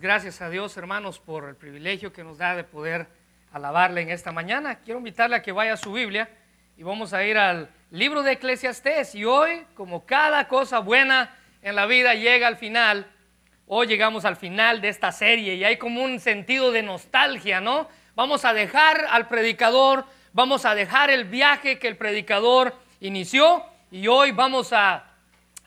[0.00, 3.06] Gracias a Dios, hermanos, por el privilegio que nos da de poder
[3.52, 4.76] alabarle en esta mañana.
[4.76, 6.26] Quiero invitarle a que vaya a su Biblia
[6.78, 9.14] y vamos a ir al libro de Eclesiastés.
[9.14, 13.12] Y hoy, como cada cosa buena en la vida llega al final,
[13.66, 17.86] hoy llegamos al final de esta serie y hay como un sentido de nostalgia, ¿no?
[18.14, 24.08] Vamos a dejar al predicador, vamos a dejar el viaje que el predicador inició y
[24.08, 25.10] hoy vamos a,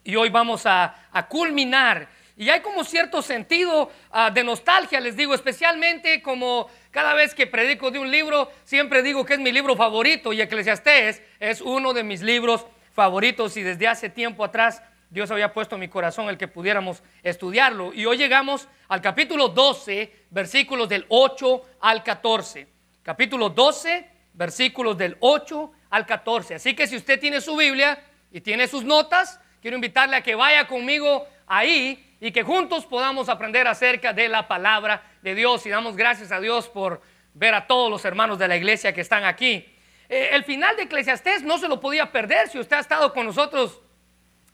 [0.04, 5.15] y hoy vamos a, a culminar y hay como cierto sentido ah, de nostalgia, les
[5.15, 9.51] digo, especialmente como cada vez que predico de un libro, siempre digo que es mi
[9.51, 14.82] libro favorito y Eclesiastés es uno de mis libros favoritos y desde hace tiempo atrás
[15.14, 17.93] Dios había puesto en mi corazón el que pudiéramos estudiarlo.
[17.93, 22.68] Y hoy llegamos al capítulo 12, versículos del 8 al 14.
[23.04, 26.56] Capítulo 12, versículos del 8 al 14.
[26.56, 30.34] Así que si usted tiene su Biblia y tiene sus notas, quiero invitarle a que
[30.34, 35.66] vaya conmigo ahí y que juntos podamos aprender acerca de la palabra de Dios.
[35.66, 37.02] Y damos gracias a Dios por
[37.34, 39.66] ver a todos los hermanos de la iglesia que están aquí.
[40.09, 43.26] Eh, el final de Eclesiastés no se lo podía perder si usted ha estado con
[43.26, 43.82] nosotros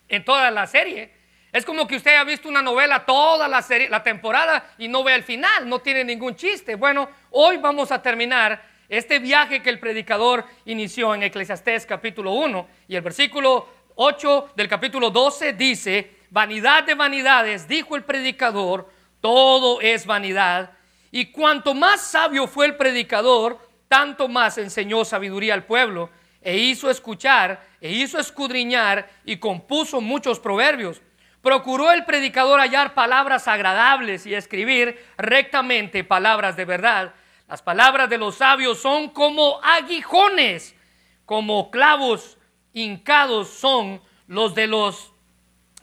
[0.08, 1.14] en toda la serie.
[1.52, 5.04] Es como que usted ha visto una novela toda la, serie, la temporada y no
[5.04, 6.76] ve el final, no tiene ningún chiste.
[6.76, 12.68] Bueno, hoy vamos a terminar este viaje que el predicador inició en Eclesiastés capítulo 1
[12.88, 18.90] y el versículo 8 del capítulo 12 dice, vanidad de vanidades, dijo el predicador,
[19.22, 20.72] todo es vanidad.
[21.12, 26.10] Y cuanto más sabio fue el predicador, tanto más enseñó sabiduría al pueblo,
[26.42, 31.02] e hizo escuchar, e hizo escudriñar, y compuso muchos proverbios.
[31.42, 37.14] Procuró el predicador hallar palabras agradables y escribir rectamente palabras de verdad.
[37.48, 40.76] Las palabras de los sabios son como aguijones,
[41.26, 42.38] como clavos
[42.74, 45.09] hincados son los de los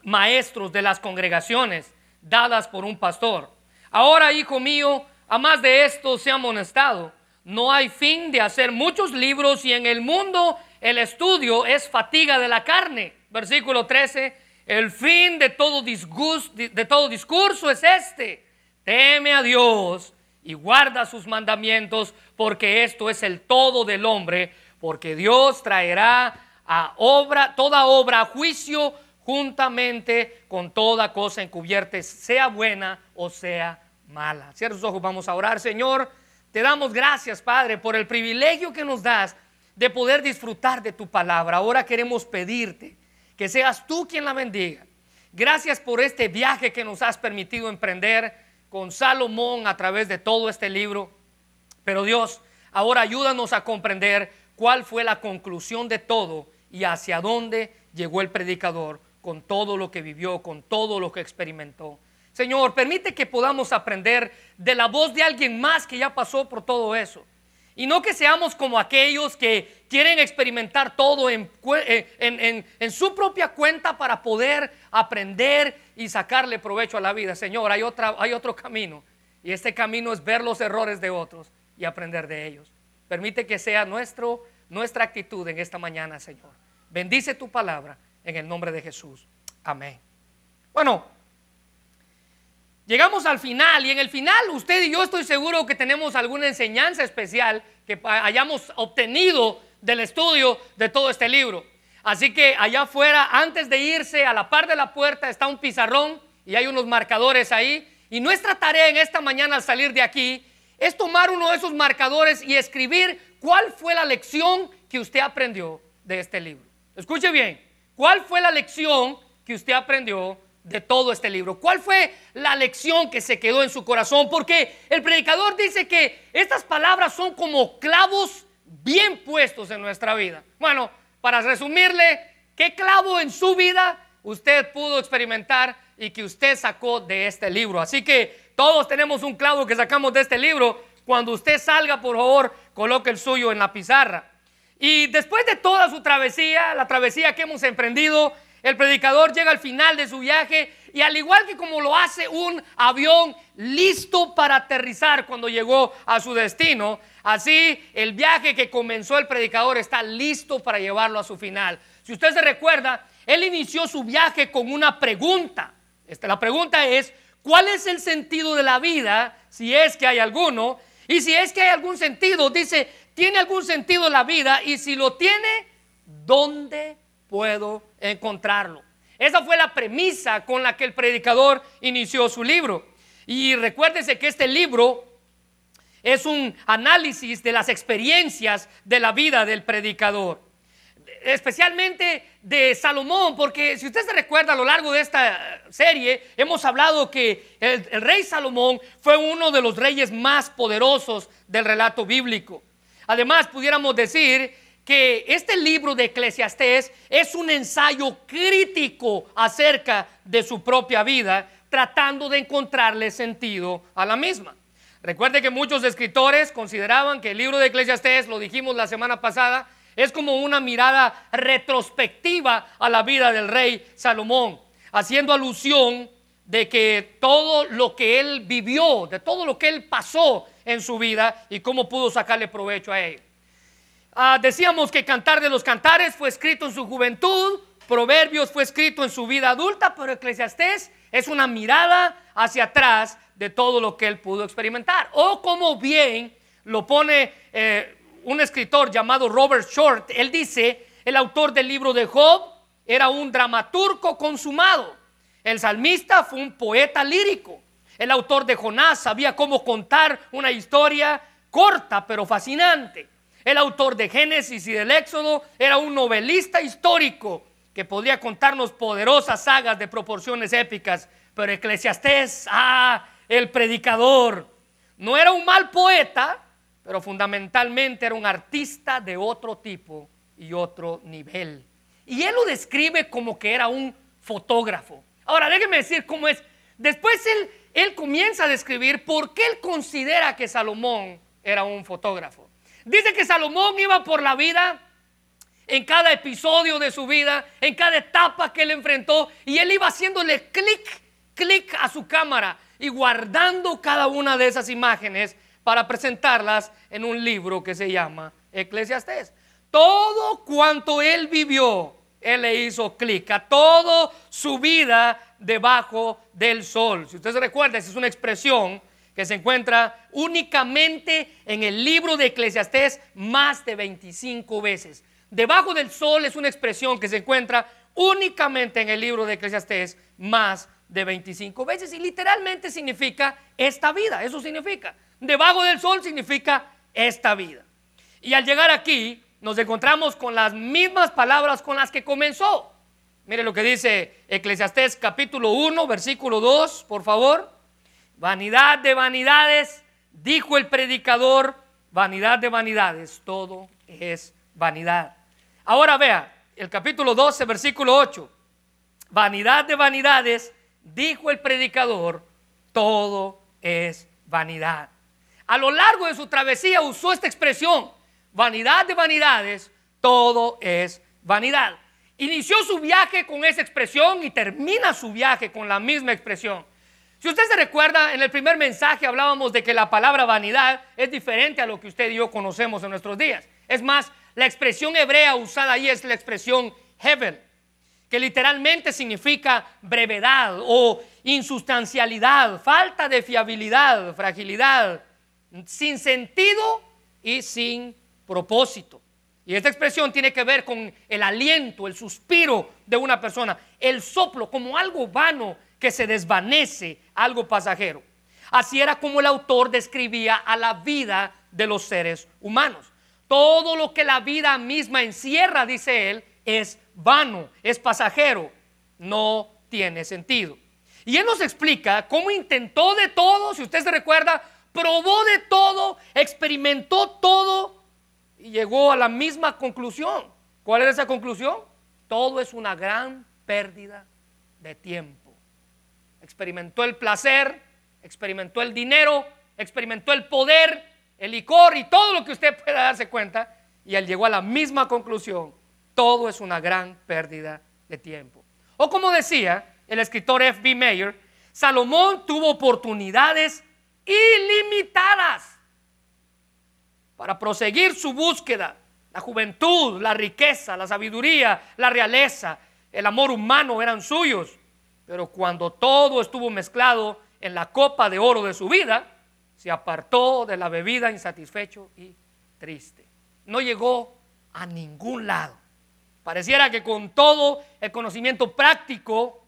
[0.07, 3.51] maestros de las congregaciones dadas por un pastor.
[3.91, 7.13] Ahora, hijo mío, a más de esto se ha amonestado.
[7.43, 12.39] No hay fin de hacer muchos libros y en el mundo el estudio es fatiga
[12.39, 13.15] de la carne.
[13.31, 18.47] Versículo 13, el fin de todo, disgusto, de todo discurso es este.
[18.85, 20.15] Teme a Dios
[20.45, 26.95] y guarda sus mandamientos, porque esto es el todo del hombre, porque Dios traerá a
[26.99, 28.95] obra, toda obra a juicio
[29.27, 34.53] juntamente con toda cosa encubierta, sea buena o sea mala.
[34.55, 35.59] Cierra sus ojos, vamos a orar.
[35.59, 36.09] Señor,
[36.53, 39.35] te damos gracias, Padre, por el privilegio que nos das
[39.75, 41.57] de poder disfrutar de tu palabra.
[41.57, 42.97] Ahora queremos pedirte
[43.37, 44.87] que seas tú quien la bendiga.
[45.33, 48.33] Gracias por este viaje que nos has permitido emprender
[48.69, 51.11] con Salomón a través de todo este libro.
[51.83, 57.75] Pero Dios, ahora ayúdanos a comprender cuál fue la conclusión de todo y hacia dónde
[57.93, 61.99] llegó el predicador con todo lo que vivió, con todo lo que experimentó.
[62.31, 66.65] Señor, permite que podamos aprender de la voz de alguien más que ya pasó por
[66.65, 67.27] todo eso.
[67.75, 71.51] Y no que seamos como aquellos que quieren experimentar todo en,
[72.21, 77.35] en, su propia cuenta para poder aprender y sacarle provecho a la vida.
[77.35, 79.03] Señor, hay, otra, hay otro camino.
[79.43, 82.71] Y este camino es ver los errores de otros y aprender de ellos.
[83.09, 86.53] Permite que sea nuestro, nuestra actitud en esta mañana, Señor.
[86.91, 89.27] Bendice tu palabra en el nombre de Jesús.
[89.65, 89.99] Amén.
[90.73, 91.07] Bueno,
[92.87, 96.49] llegamos al final y en el final usted y yo estoy seguro que tenemos alguna
[96.49, 101.65] enseñanza especial que hayamos obtenido del estudio de todo este libro.
[102.03, 105.59] Así que allá afuera, antes de irse, a la par de la puerta está un
[105.59, 107.89] pizarrón y hay unos marcadores ahí.
[108.11, 110.45] Y nuestra tarea en esta mañana al salir de aquí
[110.79, 115.81] es tomar uno de esos marcadores y escribir cuál fue la lección que usted aprendió
[116.05, 116.65] de este libro.
[116.95, 117.66] Escuche bien,
[117.97, 121.59] ¿Cuál fue la lección que usted aprendió de todo este libro?
[121.59, 124.29] ¿Cuál fue la lección que se quedó en su corazón?
[124.31, 130.45] Porque el predicador dice que estas palabras son como clavos bien puestos en nuestra vida.
[130.59, 130.91] Bueno,
[131.23, 132.21] para resumirle,
[132.55, 137.81] ¿qué clavo en su vida usted pudo experimentar y que usted sacó de este libro?
[137.81, 140.85] Así que todos tenemos un clavo que sacamos de este libro.
[141.07, 144.36] Cuando usted salga, por favor, coloque el suyo en la pizarra.
[144.79, 149.59] Y después de toda su travesía, la travesía que hemos emprendido, el predicador llega al
[149.59, 154.57] final de su viaje y al igual que como lo hace un avión listo para
[154.57, 160.59] aterrizar cuando llegó a su destino, así el viaje que comenzó el predicador está listo
[160.59, 161.79] para llevarlo a su final.
[162.03, 165.73] Si usted se recuerda, él inició su viaje con una pregunta.
[166.07, 167.13] Esta, la pregunta es,
[167.43, 169.39] ¿cuál es el sentido de la vida?
[169.49, 170.79] Si es que hay alguno.
[171.09, 174.63] Y si es que hay algún sentido, dice, ¿Tiene algún sentido la vida?
[174.63, 175.67] Y si lo tiene,
[176.05, 176.99] ¿dónde
[177.29, 178.83] puedo encontrarlo?
[179.19, 182.87] Esa fue la premisa con la que el predicador inició su libro.
[183.25, 185.03] Y recuérdese que este libro
[186.03, 190.45] es un análisis de las experiencias de la vida del predicador
[191.23, 196.65] especialmente de Salomón, porque si usted se recuerda a lo largo de esta serie, hemos
[196.65, 202.63] hablado que el, rey Salomón fue uno de los reyes más poderosos del relato bíblico.
[203.07, 204.55] Además, pudiéramos decir
[204.85, 212.29] que este libro de Eclesiastés es un ensayo crítico acerca de su propia vida, tratando
[212.29, 214.55] de encontrarle sentido a la misma.
[215.03, 219.69] Recuerde que muchos escritores consideraban que el libro de Eclesiastés, lo dijimos la semana pasada,
[219.97, 224.61] es como una mirada retrospectiva a la vida del rey Salomón,
[224.93, 226.09] haciendo alusión
[226.45, 230.99] de que todo lo que él vivió, de todo lo que él pasó en su
[230.99, 233.23] vida y cómo pudo sacarle provecho a él.
[234.15, 239.05] Ah, decíamos que Cantar de los Cantares fue escrito en su juventud, Proverbios fue escrito
[239.05, 244.09] en su vida adulta, pero Eclesiastés es una mirada hacia atrás de todo lo que
[244.09, 245.09] él pudo experimentar.
[245.13, 251.53] O como bien lo pone eh, un escritor llamado Robert Short, él dice, el autor
[251.53, 252.43] del libro de Job
[252.85, 254.97] era un dramaturgo consumado.
[255.45, 257.61] El salmista fue un poeta lírico.
[257.99, 261.21] El autor de Jonás sabía cómo contar una historia
[261.51, 263.09] corta pero fascinante.
[263.45, 269.45] El autor de Génesis y del Éxodo era un novelista histórico que podría contarnos poderosas
[269.45, 271.09] sagas de proporciones épicas.
[271.35, 274.49] Pero Eclesiastés, ah, el predicador,
[274.97, 276.43] no era un mal poeta,
[276.83, 280.09] pero fundamentalmente era un artista de otro tipo
[280.39, 281.65] y otro nivel.
[282.07, 285.05] Y él lo describe como que era un fotógrafo.
[285.25, 286.43] Ahora, déjeme decir cómo es.
[286.79, 292.49] Después él, él comienza a describir por qué él considera que Salomón era un fotógrafo.
[292.87, 294.81] Dice que Salomón iba por la vida
[295.67, 299.89] en cada episodio de su vida, en cada etapa que él enfrentó, y él iba
[299.89, 301.03] haciéndole clic,
[301.35, 307.23] clic a su cámara y guardando cada una de esas imágenes para presentarlas en un
[307.23, 309.35] libro que se llama Eclesiastés.
[309.71, 317.09] Todo cuanto él vivió, él le hizo clic a toda su vida debajo del sol.
[317.09, 318.81] Si usted se recuerda, esa es una expresión
[319.15, 325.05] que se encuentra únicamente en el libro de Eclesiastés más de 25 veces.
[325.31, 329.97] Debajo del sol es una expresión que se encuentra únicamente en el libro de Eclesiastés
[330.19, 334.95] más de 25 veces y literalmente significa esta vida, eso significa.
[335.19, 337.65] Debajo del sol significa esta vida.
[338.21, 342.73] Y al llegar aquí nos encontramos con las mismas palabras con las que comenzó.
[343.27, 347.51] Mire lo que dice Eclesiastés capítulo 1, versículo 2, por favor.
[348.17, 351.55] Vanidad de vanidades, dijo el predicador,
[351.91, 355.17] vanidad de vanidades, todo es vanidad.
[355.65, 358.31] Ahora vea, el capítulo 12, versículo 8.
[359.11, 360.53] Vanidad de vanidades,
[360.83, 362.27] dijo el predicador,
[362.73, 364.89] todo es vanidad.
[365.47, 367.91] A lo largo de su travesía usó esta expresión,
[368.37, 371.79] vanidad de vanidades, todo es vanidad.
[372.19, 376.65] Inició su viaje con esa expresión y termina su viaje con la misma expresión.
[377.19, 381.11] Si usted se recuerda, en el primer mensaje hablábamos de que la palabra vanidad es
[381.11, 383.49] diferente a lo que usted y yo conocemos en nuestros días.
[383.69, 387.41] Es más, la expresión hebrea usada ahí es la expresión heaven,
[388.11, 395.03] que literalmente significa brevedad o insustancialidad, falta de fiabilidad, fragilidad,
[395.65, 396.83] sin sentido
[397.23, 399.01] y sin propósito.
[399.45, 404.03] Y esta expresión tiene que ver con el aliento, el suspiro de una persona, el
[404.03, 408.03] soplo como algo vano que se desvanece, algo pasajero.
[408.51, 412.93] Así era como el autor describía a la vida de los seres humanos.
[413.29, 418.53] Todo lo que la vida misma encierra, dice él, es vano, es pasajero,
[418.99, 420.59] no tiene sentido.
[421.05, 424.43] Y él nos explica cómo intentó de todo, si usted se recuerda,
[424.73, 427.76] probó de todo, experimentó todo
[428.39, 430.25] y llegó a la misma conclusión.
[430.63, 431.57] ¿Cuál es esa conclusión?
[432.09, 434.07] Todo es una gran pérdida
[434.61, 435.35] de tiempo.
[436.21, 437.63] Experimentó el placer,
[438.03, 439.25] experimentó el dinero,
[439.57, 440.85] experimentó el poder,
[441.19, 443.55] el licor y todo lo que usted pueda darse cuenta.
[443.85, 445.55] Y él llegó a la misma conclusión.
[445.95, 448.45] Todo es una gran pérdida de tiempo.
[448.77, 450.75] O como decía el escritor F.B.
[450.75, 451.19] Mayer,
[451.53, 453.65] Salomón tuvo oportunidades
[454.05, 455.56] ilimitadas
[457.17, 458.77] para proseguir su búsqueda.
[459.13, 462.59] La juventud, la riqueza, la sabiduría, la realeza,
[462.93, 464.59] el amor humano eran suyos.
[465.07, 469.07] Pero cuando todo estuvo mezclado en la copa de oro de su vida,
[469.57, 472.15] se apartó de la bebida insatisfecho y
[472.59, 473.09] triste.
[473.47, 474.19] No llegó
[474.53, 475.57] a ningún lado.
[476.23, 479.45] Pareciera que con todo el conocimiento práctico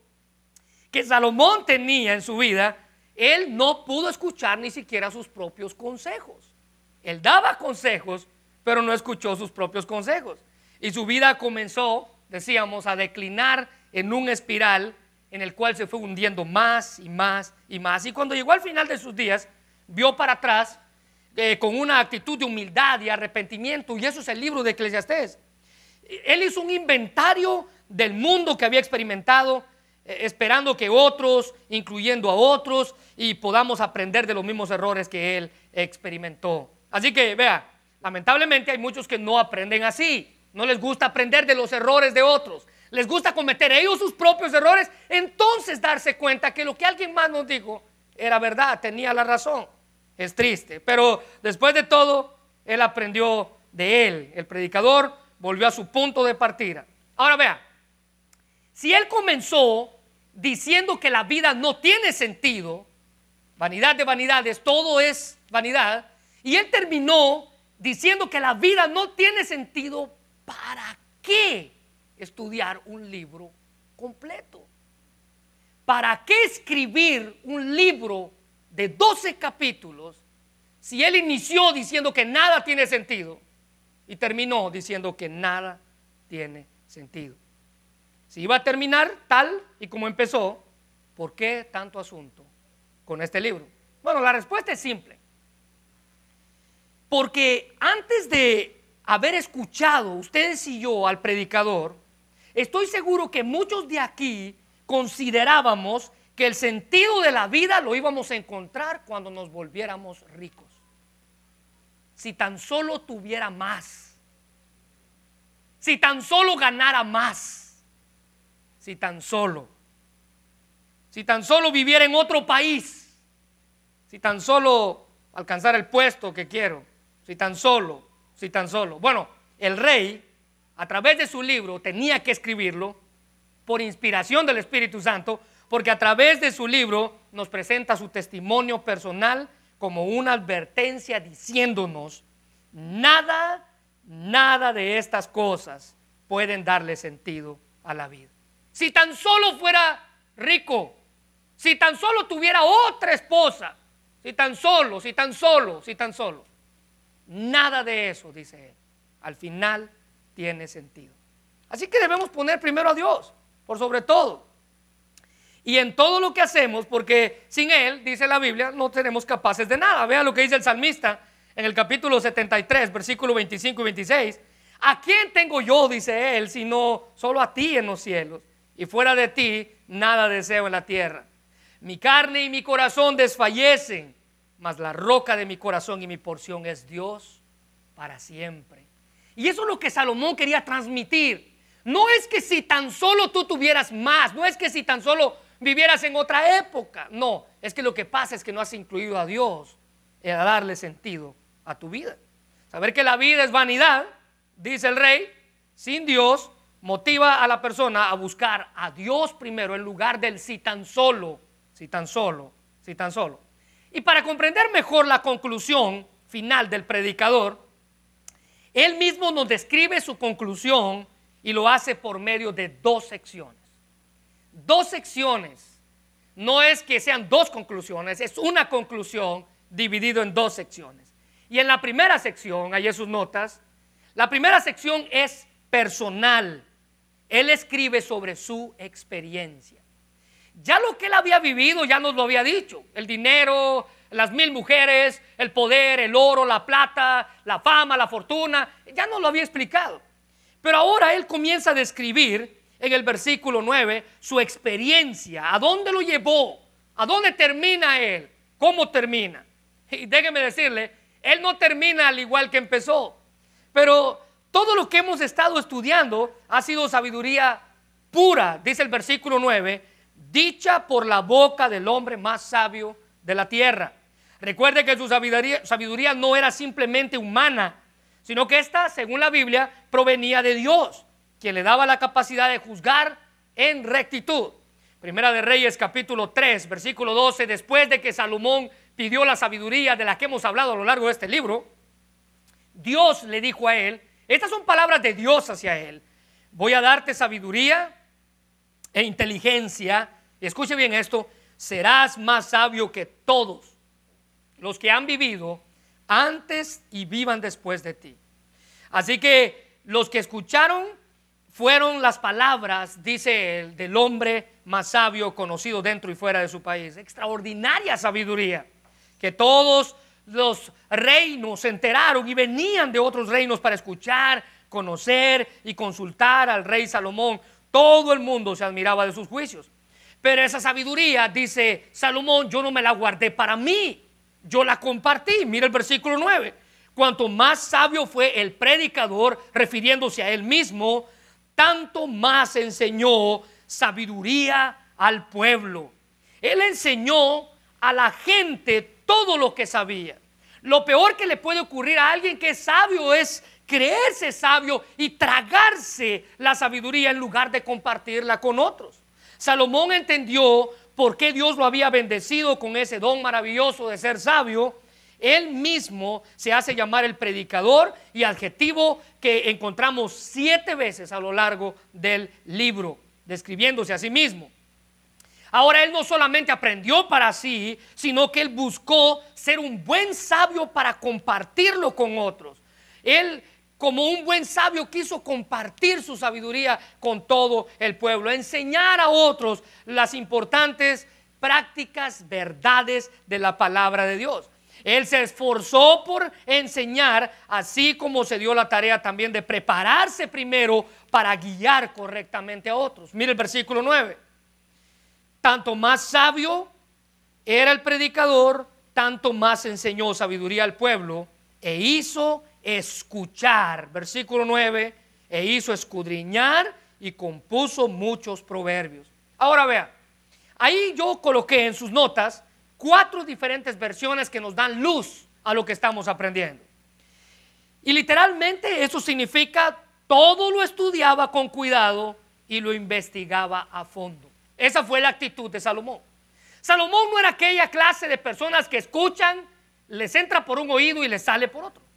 [0.91, 2.77] que Salomón tenía en su vida,
[3.15, 6.48] él no pudo escuchar ni siquiera sus propios consejos.
[7.09, 8.27] Él daba consejos,
[8.63, 10.39] pero no escuchó sus propios consejos.
[10.79, 14.95] Y su vida comenzó, decíamos, a declinar en un espiral
[15.31, 18.05] en el cual se fue hundiendo más y más y más.
[18.05, 19.49] Y cuando llegó al final de sus días,
[19.87, 20.79] vio para atrás
[21.35, 25.39] eh, con una actitud de humildad y arrepentimiento, y eso es el libro de Eclesiastés.
[26.27, 29.65] Él hizo un inventario del mundo que había experimentado,
[30.05, 35.39] eh, esperando que otros, incluyendo a otros, y podamos aprender de los mismos errores que
[35.39, 36.71] él experimentó.
[36.91, 40.37] Así que, vea, lamentablemente hay muchos que no aprenden así.
[40.53, 42.67] No les gusta aprender de los errores de otros.
[42.91, 44.91] Les gusta cometer ellos sus propios errores.
[45.09, 47.83] Entonces darse cuenta que lo que alguien más nos dijo
[48.17, 49.67] era verdad, tenía la razón.
[50.17, 50.81] Es triste.
[50.81, 54.33] Pero después de todo, él aprendió de él.
[54.35, 56.87] El predicador volvió a su punto de partida.
[57.17, 57.63] Ahora vea,
[58.73, 59.91] si él comenzó
[60.33, 62.87] diciendo que la vida no tiene sentido,
[63.57, 66.11] vanidad de vanidades, todo es vanidad,
[66.43, 67.47] y él terminó
[67.79, 70.15] diciendo que la vida no tiene sentido,
[70.45, 71.73] ¿para qué
[72.17, 73.51] estudiar un libro
[73.97, 74.67] completo?
[75.85, 78.33] ¿Para qué escribir un libro
[78.71, 80.25] de 12 capítulos
[80.81, 83.41] si él inició diciendo que nada tiene sentido
[84.07, 85.81] y terminó diciendo que nada
[86.29, 87.37] tiene sentido?
[88.29, 90.63] Si iba a terminar tal y como empezó,
[91.15, 92.45] ¿por qué tanto asunto
[93.05, 93.67] con este libro?
[94.03, 95.18] Bueno, la respuesta es simple.
[97.09, 101.97] Porque antes de haber escuchado ustedes y yo al predicador,
[102.55, 108.31] estoy seguro que muchos de aquí considerábamos que el sentido de la vida lo íbamos
[108.31, 110.67] a encontrar cuando nos volviéramos ricos.
[112.15, 114.17] Si tan solo tuviera más.
[115.79, 117.83] Si tan solo ganara más.
[118.79, 119.69] Si tan solo.
[121.11, 123.19] Si tan solo viviera en otro país.
[124.09, 126.85] Si tan solo alcanzara el puesto que quiero
[127.29, 128.99] si tan solo, si tan solo.
[128.99, 130.25] Bueno, el rey,
[130.77, 132.99] a través de su libro, tenía que escribirlo
[133.67, 138.83] por inspiración del Espíritu Santo, porque a través de su libro nos presenta su testimonio
[138.83, 142.25] personal como una advertencia diciéndonos,
[142.73, 143.63] nada,
[144.05, 145.95] nada de estas cosas
[146.29, 148.31] pueden darle sentido a la vida.
[148.73, 150.03] Si tan solo fuera
[150.39, 150.97] rico,
[151.57, 153.77] si tan solo tuviera otra esposa,
[154.23, 156.49] si tan solo, si tan solo, si tan solo.
[157.29, 158.75] Nada de eso, dice él.
[159.21, 159.91] Al final
[160.35, 161.15] tiene sentido.
[161.69, 163.33] Así que debemos poner primero a Dios,
[163.67, 164.49] por sobre todo.
[165.65, 169.69] Y en todo lo que hacemos, porque sin Él, dice la Biblia, no seremos capaces
[169.69, 170.07] de nada.
[170.07, 171.21] Vea lo que dice el salmista
[171.55, 174.41] en el capítulo 73, versículo 25 y 26.
[174.81, 178.41] ¿A quién tengo yo, dice Él, sino solo a ti en los cielos?
[178.77, 181.27] Y fuera de ti, nada deseo en la tierra.
[181.81, 184.15] Mi carne y mi corazón desfallecen,
[184.59, 187.43] mas la roca de mi corazón y mi porción es Dios
[187.95, 188.87] para siempre.
[189.35, 191.57] Y eso es lo que Salomón quería transmitir.
[191.85, 195.37] No es que si tan solo tú tuvieras más, no es que si tan solo
[195.61, 199.19] vivieras en otra época, no, es que lo que pasa es que no has incluido
[199.19, 199.79] a Dios
[200.25, 201.35] a darle sentido
[201.65, 202.17] a tu vida.
[202.69, 204.07] Saber que la vida es vanidad,
[204.57, 205.31] dice el rey,
[205.75, 206.51] sin Dios
[206.81, 211.41] motiva a la persona a buscar a Dios primero en lugar del si tan solo,
[211.73, 213.48] si tan solo, si tan solo.
[213.93, 217.67] Y para comprender mejor la conclusión final del predicador,
[218.75, 221.09] él mismo nos describe su conclusión
[221.43, 223.57] y lo hace por medio de dos secciones.
[224.53, 225.81] Dos secciones.
[226.37, 231.13] No es que sean dos conclusiones, es una conclusión dividido en dos secciones.
[231.49, 233.61] Y en la primera sección, ahí en sus notas,
[234.15, 236.65] la primera sección es personal.
[237.29, 239.83] Él escribe sobre su experiencia.
[240.63, 242.83] Ya lo que él había vivido ya nos lo había dicho.
[242.95, 248.69] El dinero, las mil mujeres, el poder, el oro, la plata, la fama, la fortuna,
[248.95, 250.01] ya nos lo había explicado.
[250.61, 256.01] Pero ahora él comienza a describir en el versículo 9 su experiencia, a dónde lo
[256.01, 256.61] llevó,
[256.97, 259.45] a dónde termina él, cómo termina.
[259.91, 263.17] Y déjeme decirle, él no termina al igual que empezó,
[263.73, 267.61] pero todo lo que hemos estado estudiando ha sido sabiduría
[268.11, 269.83] pura, dice el versículo 9,
[270.31, 273.93] dicha por la boca del hombre más sabio de la tierra.
[274.41, 277.77] Recuerde que su sabiduría, no era simplemente humana,
[278.23, 281.05] sino que esta, según la Biblia, provenía de Dios,
[281.41, 283.19] quien le daba la capacidad de juzgar
[283.57, 284.53] en rectitud.
[285.01, 290.05] Primera de Reyes capítulo 3, versículo 12, después de que Salomón pidió la sabiduría de
[290.05, 291.67] la que hemos hablado a lo largo de este libro,
[292.75, 296.03] Dios le dijo a él, estas son palabras de Dios hacia él,
[296.53, 297.95] voy a darte sabiduría
[298.93, 303.77] e inteligencia, y escuche bien esto, serás más sabio que todos
[304.59, 305.61] los que han vivido
[306.07, 308.17] antes y vivan después de ti.
[308.91, 310.87] Así que los que escucharon
[311.53, 316.63] fueron las palabras, dice él, del hombre más sabio conocido dentro y fuera de su
[316.63, 316.97] país.
[316.97, 318.67] Extraordinaria sabiduría,
[319.19, 325.75] que todos los reinos se enteraron y venían de otros reinos para escuchar, conocer y
[325.75, 327.41] consultar al rey Salomón.
[327.71, 329.71] Todo el mundo se admiraba de sus juicios.
[330.29, 334.05] Pero esa sabiduría, dice Salomón, yo no me la guardé para mí,
[334.43, 335.47] yo la compartí.
[335.47, 336.53] Mira el versículo 9.
[336.93, 341.07] Cuanto más sabio fue el predicador, refiriéndose a él mismo,
[341.55, 345.93] tanto más enseñó sabiduría al pueblo.
[346.43, 347.49] Él enseñó
[347.81, 350.19] a la gente todo lo que sabía.
[350.61, 355.09] Lo peor que le puede ocurrir a alguien que es sabio es creerse sabio y
[355.09, 358.98] tragarse la sabiduría en lugar de compartirla con otros.
[359.39, 364.75] Salomón entendió por qué Dios lo había bendecido con ese don maravilloso de ser sabio.
[365.21, 371.33] Él mismo se hace llamar el predicador y adjetivo que encontramos siete veces a lo
[371.33, 374.51] largo del libro, describiéndose a sí mismo.
[375.51, 380.67] Ahora él no solamente aprendió para sí, sino que él buscó ser un buen sabio
[380.67, 382.61] para compartirlo con otros.
[383.03, 383.43] Él
[383.79, 389.63] como un buen sabio quiso compartir su sabiduría con todo el pueblo, enseñar a otros
[389.87, 391.07] las importantes
[391.39, 394.51] prácticas, verdades de la palabra de Dios.
[394.85, 400.85] Él se esforzó por enseñar, así como se dio la tarea también de prepararse primero
[401.11, 403.15] para guiar correctamente a otros.
[403.15, 404.17] Mire el versículo 9.
[405.41, 406.69] Tanto más sabio
[407.45, 411.29] era el predicador, tanto más enseñó sabiduría al pueblo
[411.61, 412.45] e hizo
[412.77, 414.95] escuchar, versículo 9,
[415.31, 419.09] e hizo escudriñar y compuso muchos proverbios.
[419.39, 419.91] Ahora vea,
[420.59, 422.45] ahí yo coloqué en sus notas
[422.77, 426.63] cuatro diferentes versiones que nos dan luz a lo que estamos aprendiendo.
[427.83, 432.17] Y literalmente eso significa todo lo estudiaba con cuidado
[432.49, 434.31] y lo investigaba a fondo.
[434.57, 436.01] Esa fue la actitud de Salomón.
[436.61, 439.47] Salomón no era aquella clase de personas que escuchan,
[439.89, 441.88] les entra por un oído y les sale por otro.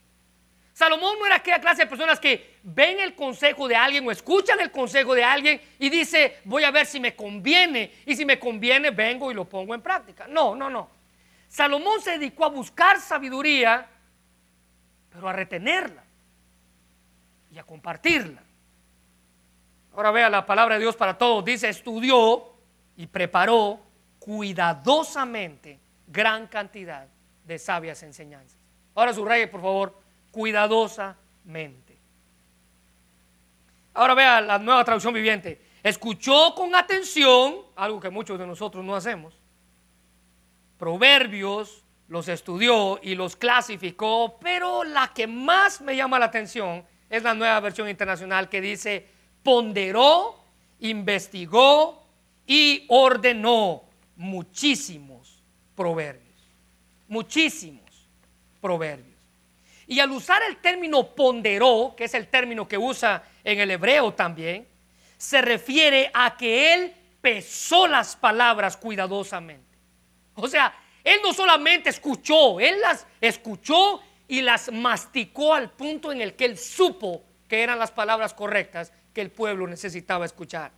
[0.74, 4.60] Salomón no era aquella clase de personas que ven el consejo de alguien o escuchan
[4.60, 7.92] el consejo de alguien y dice, voy a ver si me conviene.
[8.06, 10.28] Y si me conviene, vengo y lo pongo en práctica.
[10.28, 10.90] No, no, no.
[11.48, 13.86] Salomón se dedicó a buscar sabiduría,
[15.10, 16.04] pero a retenerla
[17.52, 18.42] y a compartirla.
[19.94, 21.44] Ahora vea la palabra de Dios para todos.
[21.44, 22.54] Dice, estudió
[22.96, 23.82] y preparó
[24.20, 27.08] cuidadosamente gran cantidad
[27.44, 28.58] de sabias enseñanzas.
[28.96, 30.01] Ahora subraye, por favor,
[30.32, 31.98] cuidadosamente.
[33.94, 35.62] Ahora vea la nueva traducción viviente.
[35.84, 39.34] Escuchó con atención, algo que muchos de nosotros no hacemos.
[40.78, 47.24] Proverbios los estudió y los clasificó, pero la que más me llama la atención es
[47.24, 49.08] la nueva versión internacional que dice,
[49.44, 50.44] ponderó,
[50.80, 52.04] investigó
[52.46, 53.84] y ordenó
[54.16, 55.42] muchísimos
[55.76, 56.28] proverbios.
[57.08, 57.82] Muchísimos
[58.62, 59.11] proverbios.
[59.92, 64.14] Y al usar el término ponderó, que es el término que usa en el hebreo
[64.14, 64.66] también,
[65.18, 69.78] se refiere a que él pesó las palabras cuidadosamente.
[70.36, 70.74] O sea,
[71.04, 74.00] él no solamente escuchó, él las escuchó
[74.30, 78.94] y las masticó al punto en el que él supo que eran las palabras correctas
[79.14, 80.72] que el pueblo necesitaba escuchar.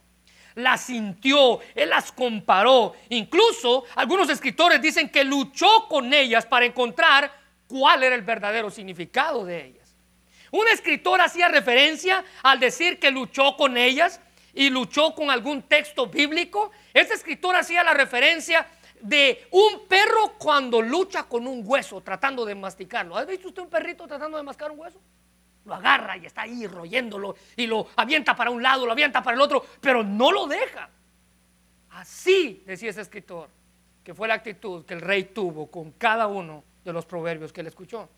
[0.55, 2.95] Las sintió, él las comparó.
[3.09, 9.45] Incluso algunos escritores dicen que luchó con ellas para encontrar cuál era el verdadero significado
[9.45, 9.95] de ellas.
[10.51, 14.21] Un escritor hacía referencia al decir que luchó con ellas
[14.53, 16.71] y luchó con algún texto bíblico.
[16.93, 18.67] Este escritor hacía la referencia
[19.01, 23.17] de un perro cuando lucha con un hueso tratando de masticarlo.
[23.17, 25.01] ¿Ha visto usted un perrito tratando de mascar un hueso?
[25.65, 29.35] Lo agarra y está ahí royéndolo y lo avienta para un lado, lo avienta para
[29.35, 30.89] el otro, pero no lo deja.
[31.89, 33.49] Así decía ese escritor,
[34.03, 37.61] que fue la actitud que el rey tuvo con cada uno de los proverbios que
[37.61, 38.09] él escuchó.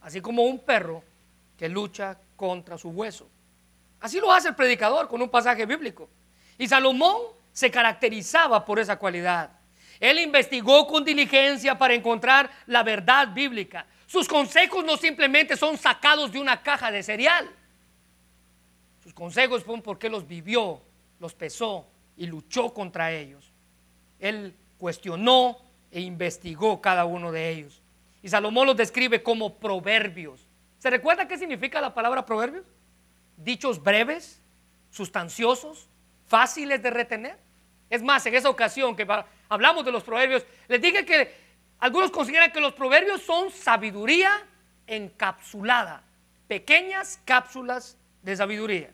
[0.00, 1.02] Así como un perro
[1.56, 3.28] que lucha contra su hueso.
[4.00, 6.08] Así lo hace el predicador con un pasaje bíblico.
[6.58, 9.50] Y Salomón se caracterizaba por esa cualidad.
[9.98, 13.86] Él investigó con diligencia para encontrar la verdad bíblica.
[14.06, 17.50] Sus consejos no simplemente son sacados de una caja de cereal.
[19.02, 20.82] Sus consejos fueron porque los vivió,
[21.18, 23.50] los pesó y luchó contra ellos.
[24.18, 25.58] Él cuestionó,
[25.96, 27.80] e investigó cada uno de ellos.
[28.22, 30.46] Y Salomón los describe como proverbios.
[30.78, 32.66] ¿Se recuerda qué significa la palabra proverbios?
[33.38, 34.42] Dichos breves,
[34.90, 35.88] sustanciosos,
[36.26, 37.38] fáciles de retener.
[37.88, 39.08] Es más, en esa ocasión que
[39.48, 41.34] hablamos de los proverbios, les dije que
[41.78, 44.46] algunos consideran que los proverbios son sabiduría
[44.86, 46.02] encapsulada,
[46.46, 48.90] pequeñas cápsulas de sabiduría.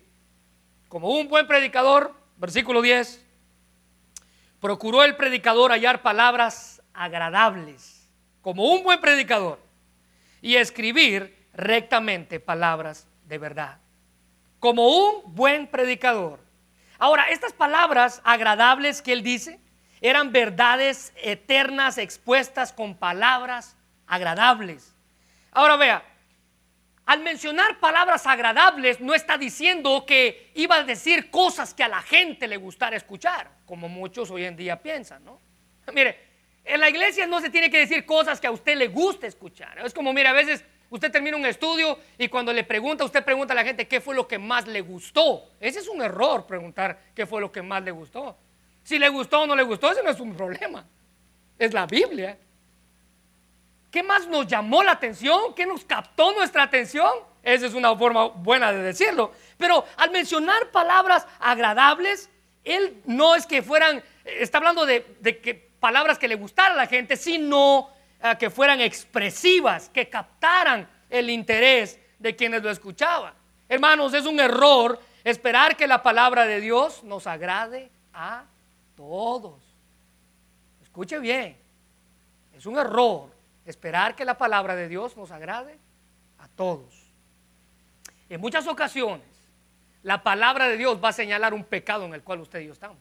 [0.89, 3.25] Como un buen predicador, versículo 10,
[4.61, 8.09] procuró el predicador hallar palabras agradables,
[8.41, 9.61] como un buen predicador,
[10.41, 13.79] y escribir rectamente palabras de verdad,
[14.59, 16.41] como un buen predicador.
[16.99, 19.61] Ahora, estas palabras agradables que él dice
[20.01, 23.77] eran verdades eternas expuestas con palabras
[24.07, 24.95] agradables.
[25.53, 26.05] Ahora vea,
[27.07, 32.03] al mencionar palabras agradables, no está diciendo que iba a decir cosas que a la
[32.03, 35.41] gente le gustara escuchar, como muchos hoy en día piensan, ¿no?
[35.93, 36.32] Mire,
[36.65, 39.79] en la iglesia no se tiene que decir cosas que a usted le guste escuchar.
[39.85, 43.53] Es como, mire, a veces usted termina un estudio y cuando le pregunta, usted pregunta
[43.53, 45.51] a la gente qué fue lo que más le gustó.
[45.59, 48.37] Ese es un error, preguntar qué fue lo que más le gustó.
[48.85, 50.85] Si le gustó o no le gustó, ese no es un problema.
[51.59, 52.39] Es la Biblia.
[53.91, 55.55] ¿Qué más nos llamó la atención?
[55.55, 57.13] ¿Qué nos captó nuestra atención?
[57.43, 59.33] Esa es una forma buena de decirlo.
[59.59, 62.31] Pero al mencionar palabras agradables,
[62.65, 65.05] él no es que fueran, está hablando de,
[65.43, 67.91] que palabras que le gustaran a la gente, sino
[68.23, 73.35] eh, que fueran expresivas, que captaran el interés de quienes lo escuchaban.
[73.69, 78.45] Hermanos, es un error esperar que la palabra de Dios nos agrade a
[78.95, 79.61] todos.
[80.83, 81.57] Escuche bien,
[82.55, 83.31] es un error
[83.67, 85.81] esperar que la palabra de Dios nos agrade
[86.39, 86.95] a todos.
[88.29, 89.27] En muchas ocasiones,
[90.05, 92.73] la palabra de Dios va a señalar un pecado en el cual usted y yo
[92.73, 92.99] estamos.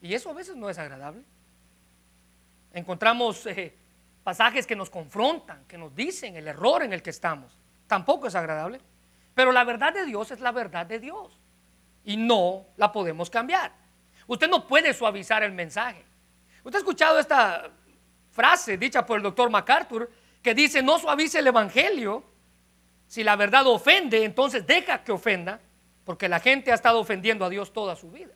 [0.00, 1.24] Y eso a veces no es agradable.
[2.74, 3.74] Encontramos eh,
[4.22, 7.56] pasajes que nos confrontan, que nos dicen el error en el que estamos.
[7.86, 8.80] Tampoco es agradable.
[9.34, 11.40] Pero la verdad de Dios es la verdad de Dios.
[12.04, 13.72] Y no la podemos cambiar.
[14.26, 16.04] Usted no puede suavizar el mensaje.
[16.64, 17.70] Usted ha escuchado esta
[18.30, 20.10] frase dicha por el doctor MacArthur
[20.42, 22.24] que dice, no suavice el Evangelio.
[23.06, 25.60] Si la verdad ofende, entonces deja que ofenda,
[26.04, 28.34] porque la gente ha estado ofendiendo a Dios toda su vida.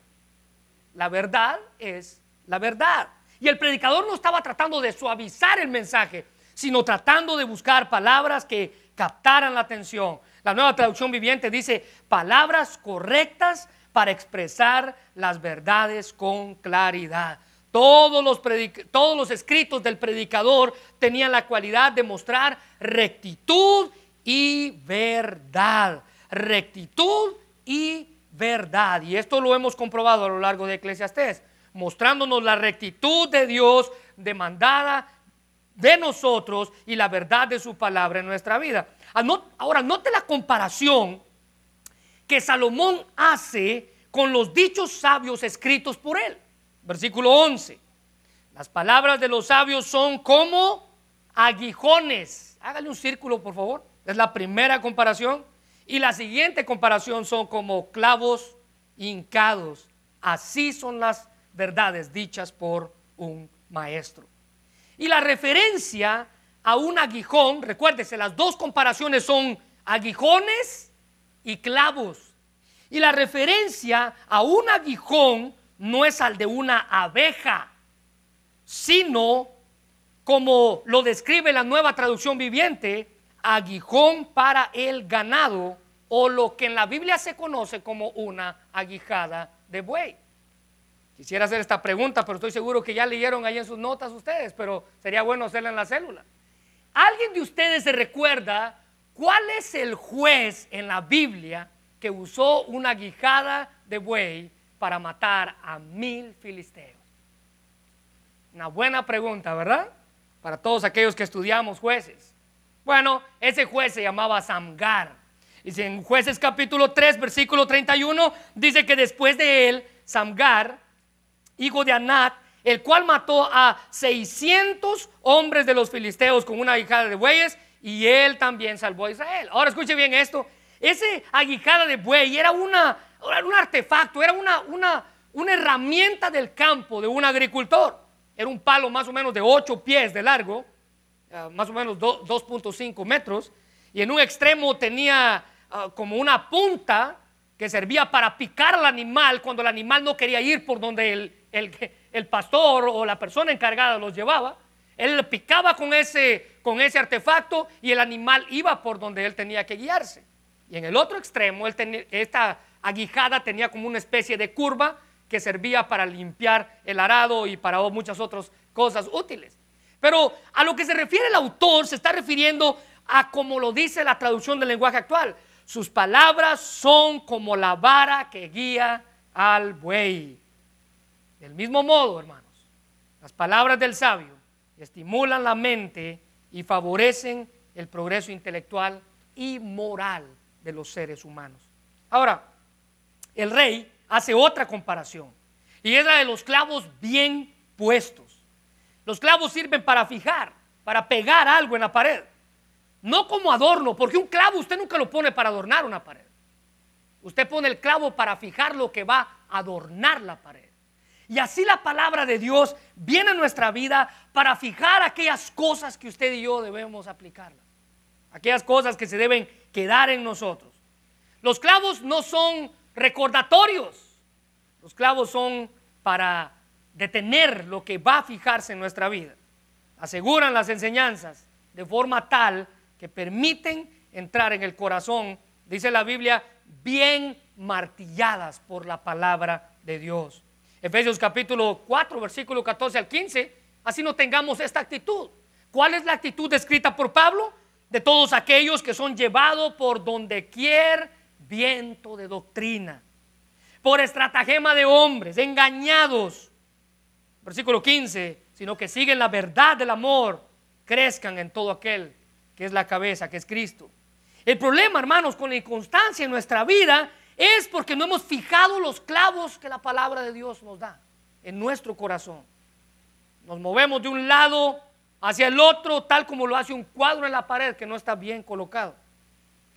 [0.95, 3.09] La verdad es la verdad.
[3.39, 8.45] Y el predicador no estaba tratando de suavizar el mensaje, sino tratando de buscar palabras
[8.45, 10.19] que captaran la atención.
[10.43, 17.39] La nueva traducción viviente dice palabras correctas para expresar las verdades con claridad.
[17.71, 23.91] Todos los, escritos del predicador tenían la cualidad de mostrar rectitud
[24.23, 26.01] y verdad.
[26.31, 29.03] Rectitud y verdad.
[29.03, 33.91] Y esto lo hemos comprobado a lo largo de Eclesiastés, mostrándonos la rectitud de Dios
[34.15, 35.07] demandada
[35.75, 38.87] de nosotros y la verdad de su palabra en nuestra vida.
[39.13, 39.23] Ah,
[39.57, 41.21] ahora, note la comparación
[42.27, 46.37] que Salomón hace con los dichos sabios escritos por él.
[46.83, 47.79] Versículo 11.
[48.53, 50.89] Las palabras de los sabios son como
[51.33, 52.57] aguijones.
[52.59, 53.85] Hágale un círculo, por favor.
[54.05, 55.45] Es la primera comparación.
[55.85, 58.57] Y la siguiente comparación son como clavos
[58.97, 59.87] hincados.
[60.21, 61.28] Así son las
[61.59, 64.25] verdades dichas por un maestro.
[64.97, 66.27] Y la referencia
[66.63, 70.91] a un aguijón, recuérdese, las dos comparaciones son aguijones
[71.43, 72.33] y clavos.
[72.89, 77.71] Y la referencia a un aguijón no es al de una abeja,
[78.65, 79.49] sino,
[80.23, 83.07] como lo describe la nueva traducción viviente,
[83.43, 89.51] aguijón para el ganado o lo que en la Biblia se conoce como una aguijada
[89.67, 90.28] de buey.
[91.19, 94.53] Quisiera hacer esta pregunta, pero estoy seguro que ya leyeron ahí en sus notas ustedes,
[94.53, 96.23] pero sería bueno hacerla en la célula.
[96.93, 98.79] ¿Alguien de ustedes se recuerda
[99.13, 105.57] cuál es el juez en la Biblia que usó una aguijada de buey para matar
[105.61, 106.95] a mil filisteos?
[108.53, 109.89] Una buena pregunta, ¿verdad?
[110.41, 112.33] Para todos aquellos que estudiamos jueces.
[112.85, 115.17] Bueno, ese juez se llamaba Samgar.
[115.65, 120.87] Y en jueces capítulo 3, versículo 31, dice que después de él, Samgar,
[121.59, 127.07] hijo de Anat, el cual mató a 600 hombres de los filisteos con una aguijada
[127.07, 129.47] de bueyes, y él también salvó a Israel.
[129.51, 130.45] Ahora escuche bien esto.
[130.79, 132.97] Ese aguijada de buey era una
[133.45, 137.99] un artefacto, era una, una, una herramienta del campo de un agricultor.
[138.35, 140.65] Era un palo más o menos de 8 pies de largo,
[141.29, 143.51] eh, más o menos 2.5 metros,
[143.93, 147.17] y en un extremo tenía ah, como una punta
[147.59, 151.35] que servía para picar al animal cuando el animal no quería ir por donde el,
[151.51, 154.57] el, el pastor o la persona encargada los llevaba.
[154.95, 159.65] Él picaba con ese, con ese artefacto y el animal iba por donde él tenía
[159.65, 160.23] que guiarse.
[160.69, 165.41] Y en el otro extremo, él esta aguijada tenía como una especie de curva que
[165.41, 169.57] servía para limpiar el arado y para muchas otras cosas útiles.
[169.99, 174.01] Pero a lo que se refiere el autor se está refiriendo a como lo dice
[174.05, 175.35] la traducción del lenguaje actual.
[175.69, 179.05] Sus palabras son como la vara que guía
[179.35, 180.41] al buey.
[181.39, 182.67] Del mismo modo, hermanos,
[183.21, 184.33] las palabras del sabio
[184.79, 188.99] estimulan la mente y favorecen el progreso intelectual
[189.35, 190.25] y moral
[190.63, 191.61] de los seres humanos.
[192.09, 192.43] Ahora,
[193.35, 195.31] el rey hace otra comparación
[195.83, 198.43] y es la de los clavos bien puestos.
[199.05, 200.51] Los clavos sirven para fijar,
[200.83, 202.23] para pegar algo en la pared,
[203.01, 206.25] no como adorno, porque un clavo usted nunca lo pone para adornar una pared.
[207.21, 210.69] Usted pone el clavo para fijar lo que va a adornar la pared.
[211.27, 216.07] Y así la palabra de Dios viene a nuestra vida para fijar aquellas cosas que
[216.07, 217.63] usted y yo debemos aplicarlas.
[218.31, 220.73] Aquellas cosas que se deben quedar en nosotros.
[221.41, 224.19] Los clavos no son recordatorios.
[224.81, 225.69] Los clavos son
[226.03, 226.53] para
[226.93, 229.35] detener lo que va a fijarse en nuestra vida.
[229.99, 232.67] Aseguran las enseñanzas de forma tal
[232.99, 236.43] que permiten entrar en el corazón, dice la Biblia,
[236.83, 240.43] bien martilladas por la palabra de Dios.
[240.81, 245.29] Efesios capítulo 4, versículo 14 al 15, así no tengamos esta actitud.
[245.71, 247.53] ¿Cuál es la actitud descrita por Pablo?
[247.89, 251.09] De todos aquellos que son llevados por donde quiera
[251.39, 253.01] viento de doctrina,
[253.81, 256.51] por estratagema de hombres, engañados.
[257.41, 260.45] Versículo 15, sino que siguen la verdad del amor,
[260.85, 262.18] crezcan en todo aquel
[262.59, 263.89] que es la cabeza, que es Cristo.
[264.43, 268.99] El problema, hermanos, con la inconstancia en nuestra vida es porque no hemos fijado los
[268.99, 270.99] clavos que la palabra de Dios nos da
[271.41, 272.43] en nuestro corazón.
[273.45, 274.77] Nos movemos de un lado
[275.21, 278.15] hacia el otro, tal como lo hace un cuadro en la pared que no está
[278.15, 278.93] bien colocado.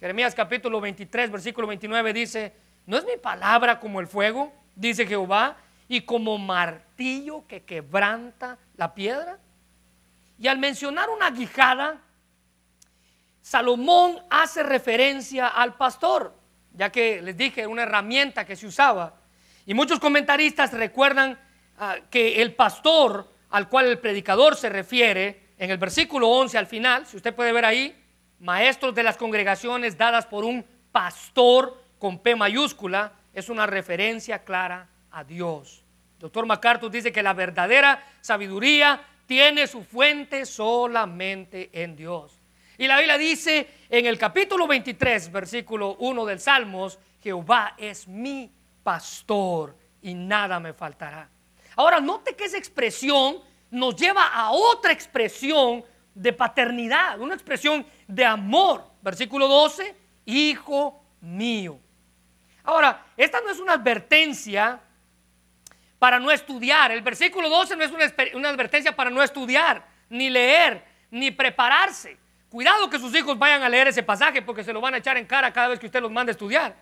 [0.00, 2.52] Jeremías capítulo 23, versículo 29 dice,
[2.86, 4.52] ¿no es mi palabra como el fuego?
[4.74, 9.38] Dice Jehová, y como martillo que quebranta la piedra.
[10.36, 12.00] Y al mencionar una guijada,
[13.42, 16.42] Salomón hace referencia al pastor
[16.74, 19.14] ya que les dije, una herramienta que se usaba.
[19.66, 21.38] Y muchos comentaristas recuerdan
[21.78, 26.66] ah, que el pastor al cual el predicador se refiere, en el versículo 11 al
[26.66, 27.94] final, si usted puede ver ahí,
[28.40, 34.88] maestros de las congregaciones dadas por un pastor con P mayúscula, es una referencia clara
[35.10, 35.84] a Dios.
[36.18, 42.41] Doctor MacArthur dice que la verdadera sabiduría tiene su fuente solamente en Dios.
[42.82, 48.50] Y la Biblia dice en el capítulo 23, versículo 1 del Salmos, Jehová es mi
[48.82, 51.30] pastor y nada me faltará.
[51.76, 53.36] Ahora, note que esa expresión
[53.70, 58.84] nos lleva a otra expresión de paternidad, una expresión de amor.
[59.00, 59.94] Versículo 12,
[60.26, 61.78] hijo mío.
[62.64, 64.80] Ahora, esta no es una advertencia
[66.00, 66.90] para no estudiar.
[66.90, 72.20] El versículo 12 no es una, una advertencia para no estudiar, ni leer, ni prepararse.
[72.52, 75.16] Cuidado que sus hijos vayan a leer ese pasaje porque se lo van a echar
[75.16, 76.76] en cara cada vez que usted los mande a estudiar.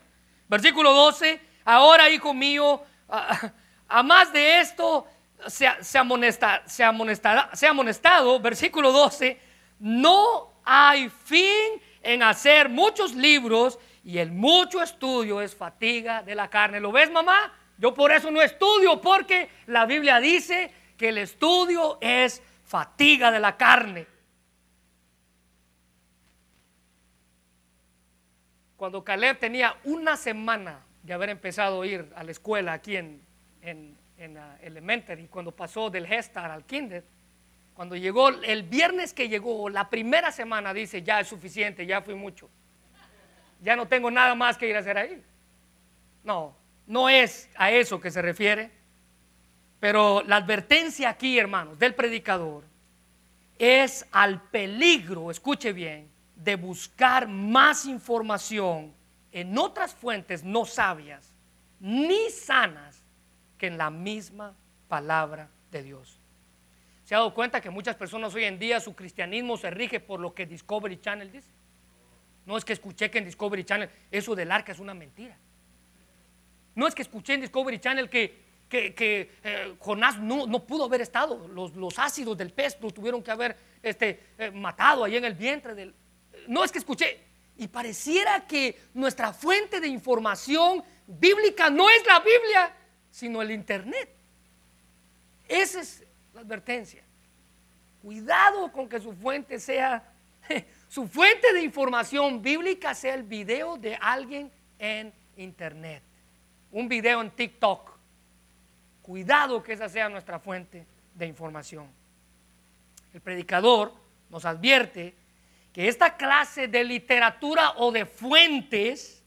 [0.49, 5.07] Versículo 12, ahora hijo mío, a, más de esto
[5.47, 9.39] se, se, amonesta, se, amonestará, se amonestado, versículo 12,
[9.79, 16.51] no hay fin en hacer muchos libros y el mucho estudio es fatiga de la
[16.51, 16.81] carne.
[16.81, 17.53] ¿Lo ves, mamá?
[17.79, 23.39] Yo por eso no estudio, porque la Biblia dice que el estudio es fatiga de
[23.39, 24.09] la carne.
[28.81, 33.21] Cuando Caleb tenía una semana de haber empezado a ir a la escuela aquí en,
[33.61, 37.05] en, en Elementary, cuando pasó del Gestar al Kinder,
[37.75, 42.15] cuando llegó, el viernes que llegó, la primera semana dice, ya es suficiente, ya fui
[42.15, 42.49] mucho.
[43.61, 45.23] Ya no tengo nada más que ir a hacer ahí.
[46.25, 48.71] No, no es a eso que se refiere.
[49.79, 52.65] Pero la advertencia aquí, hermanos, del predicador
[53.59, 56.09] es al peligro, escuche bien,
[56.43, 58.95] de buscar más información
[59.33, 61.35] en otras fuentes no sabias
[61.79, 63.03] ni sanas
[63.59, 64.55] que en la misma
[64.89, 66.19] palabra de Dios.
[67.05, 70.21] ¿Se ha dado cuenta que muchas personas hoy en día su cristianismo se rige por
[70.21, 71.49] lo que Discovery Channel dice?
[72.47, 75.37] No es que escuché que en Discovery Channel eso del arca es una mentira.
[76.75, 81.49] No es que escuché en Discovery Channel que, que, eh, Jonás no, pudo haber estado.
[81.49, 85.75] Los, ácidos del pez lo tuvieron que haber este, eh, matado ahí en el vientre
[85.75, 85.95] del,
[86.49, 87.21] no es que escuché,
[87.57, 92.75] y pareciera que nuestra fuente de información bíblica no es la Biblia,
[93.11, 94.09] sino el Internet.
[95.47, 97.03] Esa es la advertencia.
[98.01, 100.11] Cuidado con que su fuente sea,
[100.89, 106.03] su fuente de información bíblica sea el video de alguien en Internet.
[106.73, 107.91] Un video en TikTok.
[109.03, 111.91] cuidado que esa sea nuestra fuente de información.
[113.13, 113.93] El predicador
[114.31, 115.15] nos advierte
[115.73, 119.23] que esta clase de literatura o de fuentes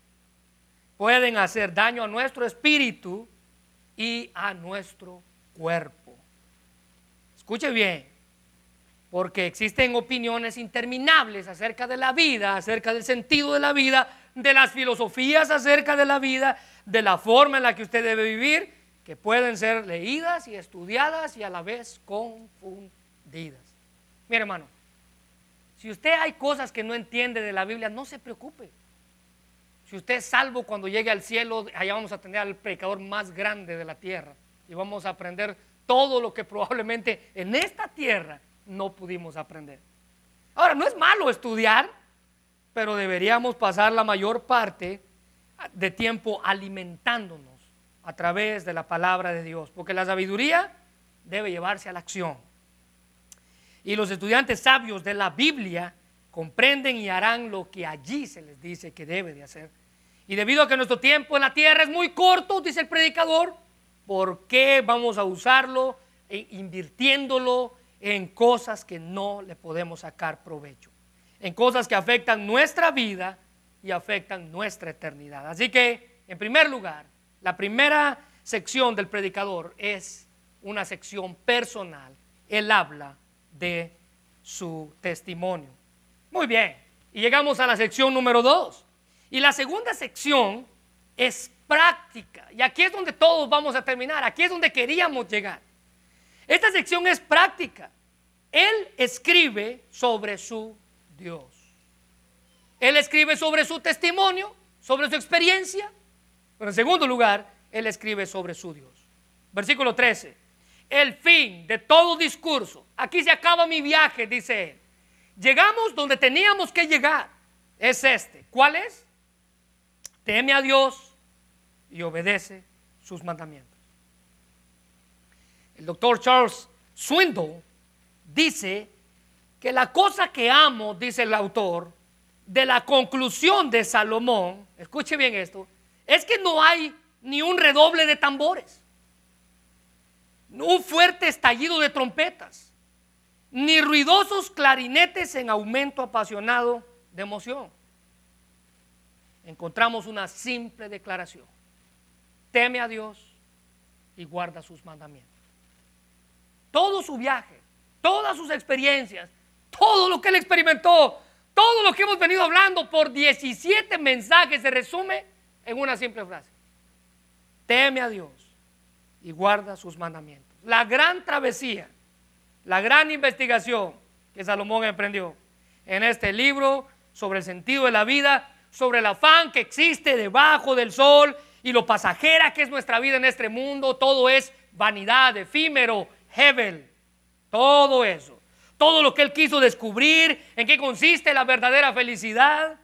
[0.97, 3.27] pueden hacer daño a nuestro espíritu
[3.95, 5.21] y a nuestro
[5.53, 6.17] cuerpo.
[7.38, 8.08] Escuche bien,
[9.12, 14.53] porque existen opiniones interminables acerca de la vida, acerca del sentido de la vida, de
[14.53, 18.73] las filosofías acerca de la vida, de la forma en la que usted debe vivir,
[19.03, 23.62] que pueden ser leídas y estudiadas y a la vez confundidas.
[24.29, 24.65] Mire hermano,
[25.83, 28.71] si usted hay cosas que no entiende de la Biblia, no se preocupe.
[29.83, 33.31] Si usted es salvo cuando llegue al cielo, allá vamos a tener al predicador más
[33.31, 34.33] grande de la tierra
[34.69, 39.81] y vamos a aprender todo lo que probablemente en esta tierra no pudimos aprender.
[40.55, 41.91] Ahora, no es malo estudiar,
[42.73, 45.01] pero deberíamos pasar la mayor parte
[45.73, 47.59] de tiempo alimentándonos
[48.03, 50.77] a través de la palabra de Dios, porque la sabiduría
[51.25, 52.37] debe llevarse a la acción.
[53.83, 55.93] Y los estudiantes sabios de la Biblia
[56.31, 59.69] comprenden y harán lo que allí se les dice que debe de hacer.
[60.27, 63.55] Y debido a que nuestro tiempo en la tierra es muy corto, dice el predicador,
[64.05, 70.89] ¿por qué vamos a usarlo e invirtiéndolo en cosas que no le podemos sacar provecho?
[71.39, 73.37] En cosas que afectan nuestra vida
[73.83, 75.45] y afectan nuestra eternidad.
[75.47, 77.05] Así que, en primer lugar,
[77.41, 80.27] la primera sección del predicador es
[80.61, 82.15] una sección personal.
[82.47, 83.17] Él habla
[83.57, 83.91] de
[84.41, 85.69] su testimonio.
[86.31, 86.75] Muy bien,
[87.13, 88.83] y llegamos a la sección número dos.
[89.29, 90.65] Y la segunda sección
[91.15, 92.47] es práctica.
[92.51, 94.23] Y aquí es donde todos vamos a terminar.
[94.23, 95.59] Aquí es donde queríamos llegar.
[96.47, 97.89] Esta sección es práctica.
[98.51, 100.75] Él escribe sobre su
[101.17, 101.45] Dios.
[102.79, 105.91] Él escribe sobre su testimonio, sobre su experiencia.
[106.57, 109.07] Pero en segundo lugar, Él escribe sobre su Dios.
[109.51, 110.42] Versículo 13.
[110.89, 112.85] El fin de todo discurso.
[112.95, 114.79] Aquí se acaba mi viaje, dice Él.
[115.39, 117.29] Llegamos donde teníamos que llegar.
[117.79, 118.45] Es este.
[118.49, 119.05] ¿Cuál es?
[120.23, 121.17] Teme a Dios
[121.89, 122.63] y obedece
[123.01, 123.79] sus mandamientos.
[125.75, 127.61] El doctor Charles Swindoll
[128.25, 128.87] dice
[129.59, 131.91] que la cosa que amo, dice el autor,
[132.45, 135.67] de la conclusión de Salomón, escuche bien esto,
[136.05, 138.82] es que no hay ni un redoble de tambores,
[140.61, 142.71] un fuerte estallido de trompetas,
[143.49, 147.71] ni ruidosos clarinetes en aumento apasionado de emoción.
[149.45, 151.45] Encontramos una simple declaración.
[152.51, 153.35] Teme a Dios
[154.15, 155.31] y guarda sus mandamientos.
[156.71, 157.59] Todo su viaje,
[158.01, 159.29] todas sus experiencias,
[159.69, 161.19] todo lo que él experimentó,
[161.53, 165.25] todo lo que hemos venido hablando por 17 mensajes se resume
[165.65, 166.49] en una simple frase.
[167.65, 168.42] Teme a Dios
[169.23, 170.57] y guarda sus mandamientos.
[170.63, 171.89] La gran travesía,
[172.65, 173.95] la gran investigación
[174.33, 175.36] que Salomón emprendió
[175.86, 180.75] en este libro sobre el sentido de la vida, sobre el afán que existe debajo
[180.75, 185.38] del sol y lo pasajera que es nuestra vida en este mundo, todo es vanidad,
[185.38, 186.89] efímero, hebel,
[187.49, 188.43] todo eso
[188.83, 192.81] todo lo que él quiso descubrir, en qué consiste la verdadera felicidad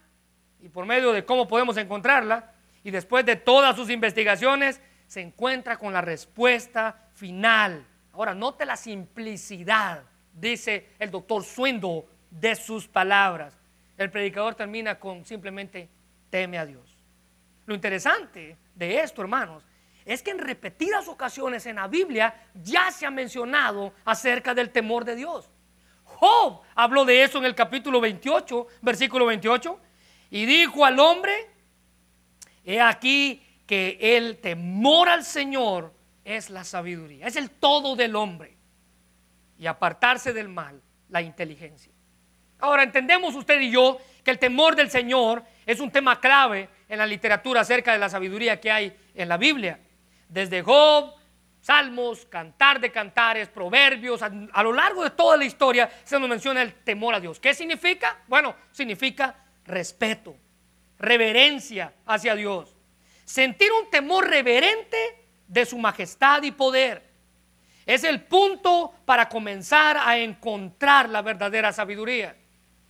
[0.62, 2.54] y por medio de cómo podemos encontrarla.
[2.86, 7.84] Y después de todas sus investigaciones, se encuentra con la respuesta final.
[8.13, 13.58] Ahora, note la simplicidad, dice el doctor Swindle, de sus palabras.
[13.98, 15.89] El predicador termina con simplemente
[16.30, 16.95] teme a Dios.
[17.65, 19.65] Lo interesante de esto, hermanos,
[20.06, 25.06] es que en repetidas ocasiones en la Biblia ya se ha mencionado acerca del temor
[25.06, 25.50] de Dios.
[26.04, 29.80] Job habló de eso en el capítulo 28, versículo 28,
[30.30, 31.50] y dijo al hombre,
[32.63, 35.93] he aquí que el temor al Señor
[36.25, 38.58] es la sabiduría, es el todo del hombre,
[39.60, 41.93] y apartarse del mal, la inteligencia.
[42.58, 46.97] Ahora entendemos usted y yo que el temor del Señor es un tema clave en
[46.97, 49.79] la literatura acerca de la sabiduría que hay en la Biblia.
[50.27, 51.13] Desde Job
[51.62, 56.63] Salmos, cantar de cantares, proverbios, a, lo largo de toda la historia se nos menciona
[56.63, 57.39] el temor a Dios.
[57.39, 58.17] ¿Qué significa?
[58.25, 60.35] Bueno, significa respeto,
[60.98, 62.79] reverencia hacia Dios.
[63.30, 64.98] Sentir un temor reverente
[65.48, 67.04] de su majestad y poder.
[67.86, 72.36] Es el punto para comenzar a encontrar la verdadera sabiduría.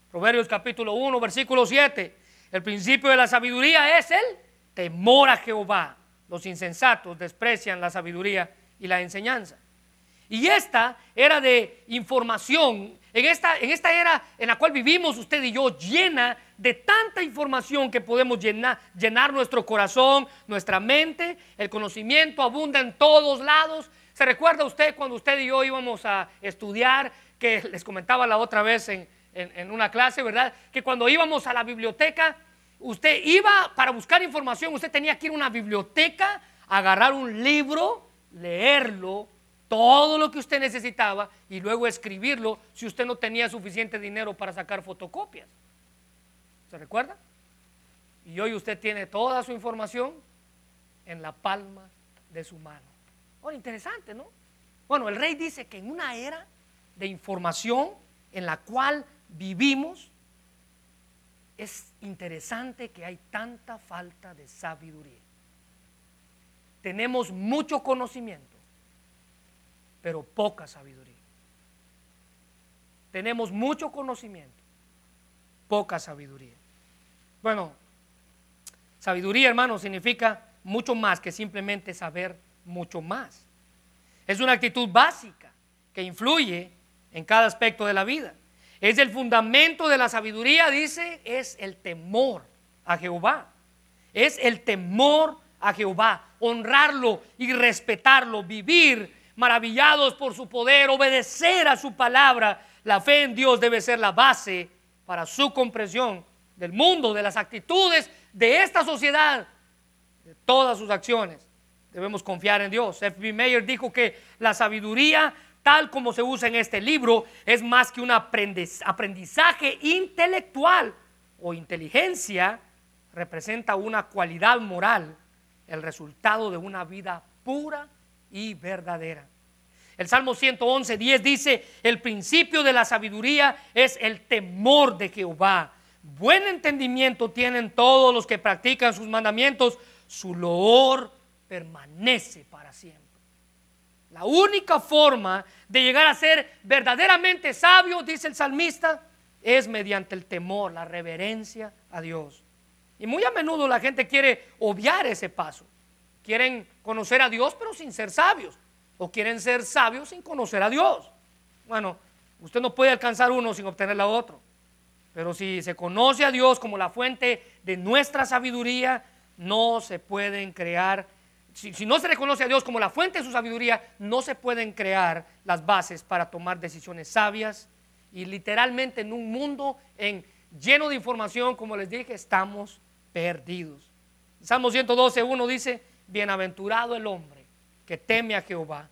[0.09, 2.15] Proverbios capítulo 1, versículo 7.
[2.53, 4.23] El principio de la sabiduría es el
[4.73, 5.97] temor a Jehová.
[6.29, 9.57] Los insensatos desprecian la sabiduría y la enseñanza.
[10.29, 15.41] Y esta era de información, en esta, en esta era en la cual vivimos usted
[15.43, 21.69] y yo, llena de tanta información que podemos llenar, llenar nuestro corazón, nuestra mente, el
[21.69, 23.89] conocimiento abunda en todos lados,
[24.19, 28.61] ¿Se recuerda usted cuando usted y yo íbamos a estudiar, que les comentaba la otra
[28.63, 30.53] vez en, en una clase, ¿verdad?
[30.73, 32.35] Que cuando íbamos a la biblioteca,
[32.79, 38.09] usted iba para buscar información, usted tenía que ir a una biblioteca, agarrar un libro,
[38.33, 39.29] leerlo,
[39.69, 44.51] todo lo que usted necesitaba y luego escribirlo si usted no tenía suficiente dinero para
[44.51, 45.47] sacar fotocopias.
[46.69, 47.15] ¿Se recuerda?
[48.25, 50.13] Y hoy usted tiene toda su información
[51.05, 51.89] en la palma
[52.31, 52.85] de su mano.
[53.41, 54.27] Ahora, interesante, ¿no?
[54.87, 56.45] Bueno, el rey dice que en una era
[56.95, 57.91] de información
[58.31, 60.11] en la cual vivimos,
[61.57, 65.19] es interesante que hay tanta falta de sabiduría.
[66.81, 68.48] Tenemos mucho conocimiento,
[70.01, 71.15] pero poca sabiduría.
[73.11, 74.63] Tenemos mucho conocimiento,
[75.67, 76.55] poca sabiduría.
[77.41, 77.71] Bueno,
[78.99, 83.45] sabiduría, hermano, significa mucho más que simplemente saber mucho más.
[84.27, 85.51] Es una actitud básica
[85.93, 86.71] que influye
[87.11, 88.35] en cada aspecto de la vida.
[88.79, 92.43] Es el fundamento de la sabiduría, dice, es el temor
[92.85, 93.51] a Jehová.
[94.13, 101.77] Es el temor a Jehová, honrarlo y respetarlo, vivir maravillados por su poder, obedecer a
[101.77, 102.61] su palabra.
[102.83, 104.69] La fe en Dios debe ser la base
[105.05, 106.25] para su comprensión
[106.57, 109.47] del mundo, de las actitudes de esta sociedad,
[110.25, 111.47] de todas sus acciones.
[111.93, 113.01] Debemos confiar en Dios.
[113.01, 113.31] F.B.
[113.31, 115.33] Mayer dijo que la sabiduría,
[115.63, 120.93] tal como se usa en este libro, es más que un aprendizaje intelectual
[121.39, 122.59] o inteligencia,
[123.13, 125.15] representa una cualidad moral,
[125.65, 127.87] el resultado de una vida pura
[128.31, 129.27] y verdadera.
[129.97, 135.73] El Salmo 111, 10 dice, el principio de la sabiduría es el temor de Jehová.
[136.01, 139.77] Buen entendimiento tienen todos los que practican sus mandamientos,
[140.07, 141.11] su loor
[141.47, 143.03] permanece para siempre.
[144.11, 149.03] La única forma de llegar a ser verdaderamente sabio, dice el salmista,
[149.41, 152.43] es mediante el temor, la reverencia a Dios.
[152.97, 155.65] Y muy a menudo la gente quiere obviar ese paso.
[156.23, 158.57] Quieren conocer a Dios pero sin ser sabios.
[158.97, 161.11] O quieren ser sabios sin conocer a Dios.
[161.67, 161.97] Bueno,
[162.41, 164.41] usted no puede alcanzar uno sin obtener la otro.
[165.13, 169.03] Pero si se conoce a Dios como la fuente de nuestra sabiduría,
[169.37, 171.05] no se pueden crear,
[171.53, 174.33] si, si, no se reconoce a Dios como la fuente de su sabiduría, no se
[174.33, 177.69] pueden crear las bases para tomar decisiones sabias.
[178.11, 180.25] Y literalmente en un mundo en,
[180.59, 182.81] lleno de información, como les dije, estamos
[183.13, 183.91] perdidos.
[184.41, 187.45] Salmo 112, 1 dice, bienaventurado el hombre
[187.85, 188.89] que teme a Jehová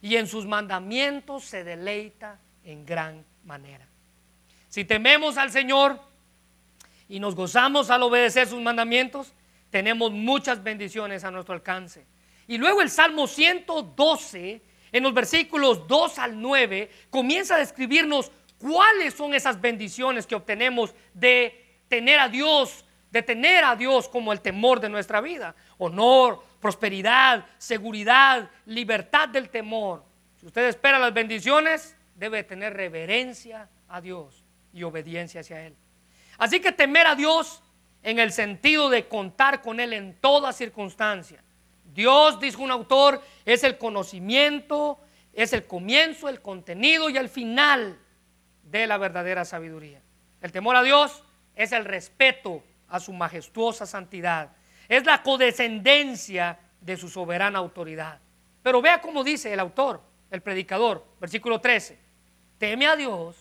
[0.00, 3.86] y en sus mandamientos se deleita en gran manera.
[4.68, 6.00] Si tememos al Señor
[7.08, 9.32] y nos gozamos al obedecer sus mandamientos,
[9.70, 12.04] tenemos muchas bendiciones a nuestro alcance.
[12.46, 19.14] Y luego el Salmo 112, en los versículos 2 al 9, comienza a describirnos cuáles
[19.14, 24.40] son esas bendiciones que obtenemos de tener a Dios, de tener a Dios como el
[24.40, 25.54] temor de nuestra vida.
[25.78, 30.04] Honor, prosperidad, seguridad, libertad del temor.
[30.40, 35.76] Si usted espera las bendiciones, debe tener reverencia a Dios y obediencia hacia Él.
[36.38, 37.62] Así que temer a Dios
[38.02, 41.42] en el sentido de contar con Él en toda circunstancia.
[41.92, 44.98] Dios, dijo un autor, es el conocimiento,
[45.32, 47.98] es el comienzo, el contenido y el final
[48.62, 50.02] de la verdadera sabiduría.
[50.40, 51.22] El temor a Dios
[51.54, 54.50] es el respeto a su majestuosa santidad
[54.88, 58.18] es la codescendencia de su soberana autoridad.
[58.62, 61.98] Pero vea cómo dice el autor, el predicador, versículo 13,
[62.58, 63.36] teme a Dios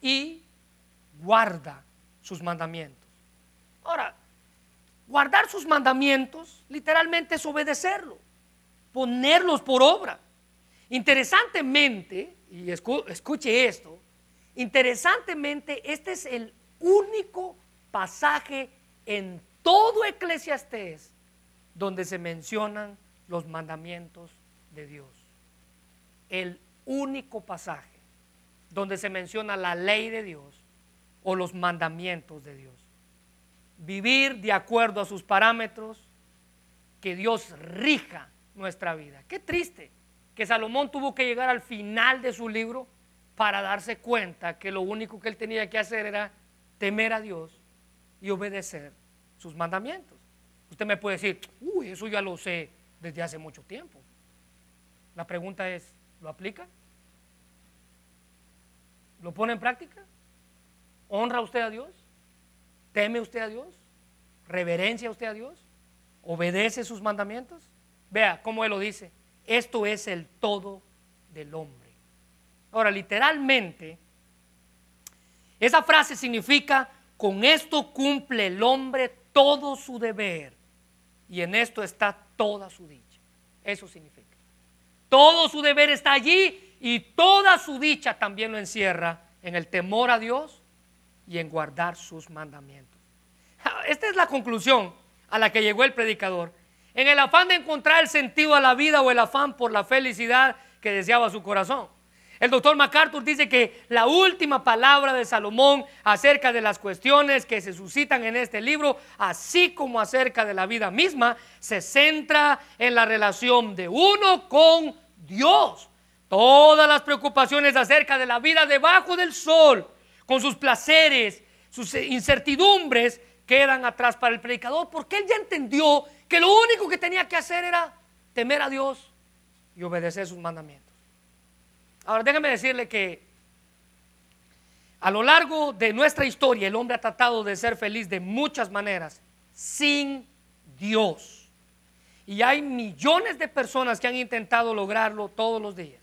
[0.00, 0.42] y
[1.20, 1.84] guarda
[2.20, 3.08] sus mandamientos.
[3.84, 4.14] Ahora,
[5.06, 8.18] guardar sus mandamientos literalmente es obedecerlo,
[8.92, 10.18] ponerlos por obra.
[10.88, 13.98] Interesantemente, y escuche esto,
[14.54, 17.56] interesantemente este es el único
[17.90, 18.70] pasaje
[19.06, 21.10] en todo Eclesiastés
[21.74, 22.96] donde se mencionan
[23.26, 24.30] los mandamientos
[24.72, 25.08] de Dios.
[26.28, 27.98] El único pasaje
[28.70, 30.62] donde se menciona la ley de Dios
[31.22, 32.74] o los mandamientos de Dios.
[33.78, 36.06] Vivir de acuerdo a sus parámetros,
[37.00, 39.22] que Dios rija nuestra vida.
[39.28, 39.90] Qué triste
[40.34, 42.86] que Salomón tuvo que llegar al final de su libro
[43.34, 46.32] para darse cuenta que lo único que él tenía que hacer era
[46.78, 47.60] temer a Dios
[48.20, 48.92] y obedecer
[49.44, 50.16] sus mandamientos.
[50.70, 54.00] Usted me puede decir, uy, eso ya lo sé desde hace mucho tiempo.
[55.14, 56.66] La pregunta es, ¿lo aplica?
[59.20, 60.02] ¿Lo pone en práctica?
[61.08, 61.90] ¿Honra usted a Dios?
[62.94, 63.78] ¿Teme usted a Dios?
[64.48, 65.62] ¿Reverencia usted a Dios?
[66.22, 67.70] ¿Obedece sus mandamientos?
[68.10, 69.12] Vea cómo Él lo dice.
[69.46, 70.80] Esto es el todo
[71.34, 71.90] del hombre.
[72.72, 73.98] Ahora, literalmente,
[75.60, 76.88] esa frase significa,
[77.18, 80.54] con esto cumple el hombre todo su deber
[81.28, 83.18] y en esto está toda su dicha.
[83.62, 84.36] Eso significa.
[85.10, 90.10] Todo su deber está allí y toda su dicha también lo encierra en el temor
[90.10, 90.62] a Dios
[91.26, 93.00] y en guardar sus mandamientos.
[93.86, 94.94] Esta es la conclusión
[95.28, 96.52] a la que llegó el predicador.
[96.94, 99.84] En el afán de encontrar el sentido a la vida o el afán por la
[99.84, 101.88] felicidad que deseaba su corazón.
[102.44, 107.62] El doctor MacArthur dice que la última palabra de Salomón acerca de las cuestiones que
[107.62, 112.94] se suscitan en este libro, así como acerca de la vida misma, se centra en
[112.94, 114.94] la relación de uno con
[115.26, 115.88] Dios.
[116.28, 119.88] Todas las preocupaciones acerca de la vida debajo del sol,
[120.26, 126.40] con sus placeres, sus incertidumbres, quedan atrás para el predicador, porque él ya entendió que
[126.40, 127.94] lo único que tenía que hacer era
[128.34, 129.14] temer a Dios
[129.74, 130.83] y obedecer sus mandamientos.
[132.04, 133.22] Ahora déjeme decirle que
[135.00, 138.70] a lo largo de nuestra historia el hombre ha tratado de ser feliz de muchas
[138.70, 139.20] maneras
[139.52, 140.26] sin
[140.78, 141.50] Dios.
[142.26, 146.02] Y hay millones de personas que han intentado lograrlo todos los días.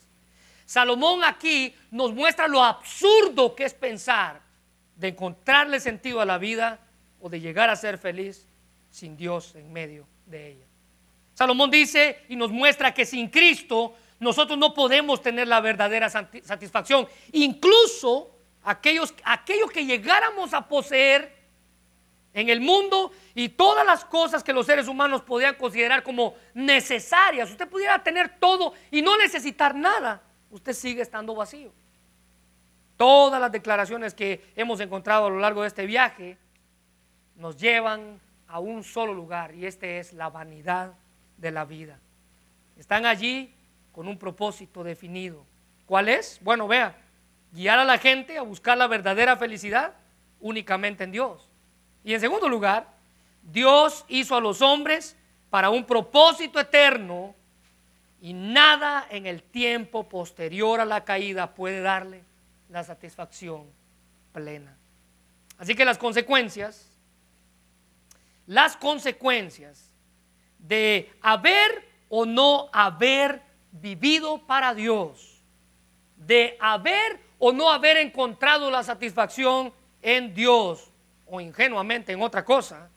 [0.66, 4.42] Salomón aquí nos muestra lo absurdo que es pensar
[4.96, 6.80] de encontrarle sentido a la vida
[7.20, 8.48] o de llegar a ser feliz
[8.90, 10.66] sin Dios en medio de ella.
[11.34, 17.08] Salomón dice y nos muestra que sin Cristo nosotros no podemos tener la verdadera satisfacción.
[17.32, 18.30] Incluso
[18.64, 21.36] aquellos, aquellos que llegáramos a poseer
[22.32, 27.50] en el mundo y todas las cosas que los seres humanos podían considerar como necesarias.
[27.50, 30.22] Usted pudiera tener todo y no necesitar nada.
[30.52, 31.74] Usted sigue estando vacío.
[32.98, 36.38] Todas las declaraciones que hemos encontrado a lo largo de este viaje
[37.38, 40.94] nos llevan a un solo lugar y este es la vanidad
[41.38, 42.00] de la vida.
[42.78, 43.56] Están allí
[43.92, 45.46] con un propósito definido.
[45.86, 46.40] ¿Cuál es?
[46.42, 46.96] Bueno, vea,
[47.52, 49.94] guiar a la gente a buscar la verdadera felicidad
[50.40, 51.50] únicamente en Dios.
[52.04, 52.88] Y en segundo lugar,
[53.44, 55.18] Dios hizo a los hombres
[55.50, 57.36] para un propósito eterno
[58.22, 62.24] y nada en el tiempo posterior a la caída puede darle
[62.70, 63.66] la satisfacción
[64.32, 64.78] plena.
[65.58, 66.88] Así que las consecuencias,
[68.48, 69.92] las consecuencias
[70.58, 75.42] de haber o no haber vivido para Dios,
[76.18, 80.92] de haber o no haber encontrado la satisfacción en Dios
[81.26, 82.90] o ingenuamente en otra cosa,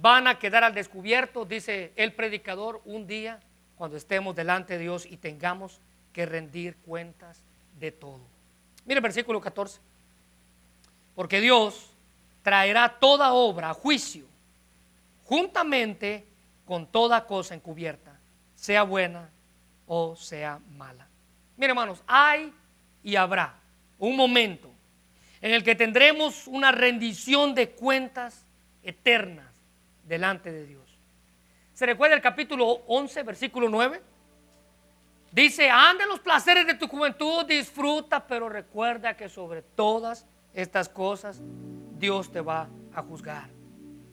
[0.00, 3.40] van a quedar al descubierto, dice el predicador, un día
[3.76, 5.80] cuando estemos delante de Dios y tengamos
[6.12, 7.42] que rendir cuentas
[7.78, 8.20] de todo.
[8.84, 9.80] Mire el versículo 14.
[11.14, 11.90] Porque Dios
[12.42, 14.24] traerá toda obra a juicio,
[15.24, 16.24] juntamente
[16.64, 18.18] con toda cosa encubierta,
[18.54, 19.28] sea buena
[19.92, 21.04] o sea mala.
[21.56, 22.52] Mire hermanos, hay
[23.02, 23.56] y habrá
[23.98, 24.70] un momento
[25.40, 28.46] en el que tendremos una rendición de cuentas
[28.84, 29.52] eternas
[30.06, 30.96] delante de Dios.
[31.74, 34.00] ¿Se recuerda el capítulo 11, versículo 9?
[35.32, 40.24] Dice, anda los placeres de tu juventud, disfruta, pero recuerda que sobre todas
[40.54, 41.40] estas cosas
[41.98, 43.50] Dios te va a juzgar.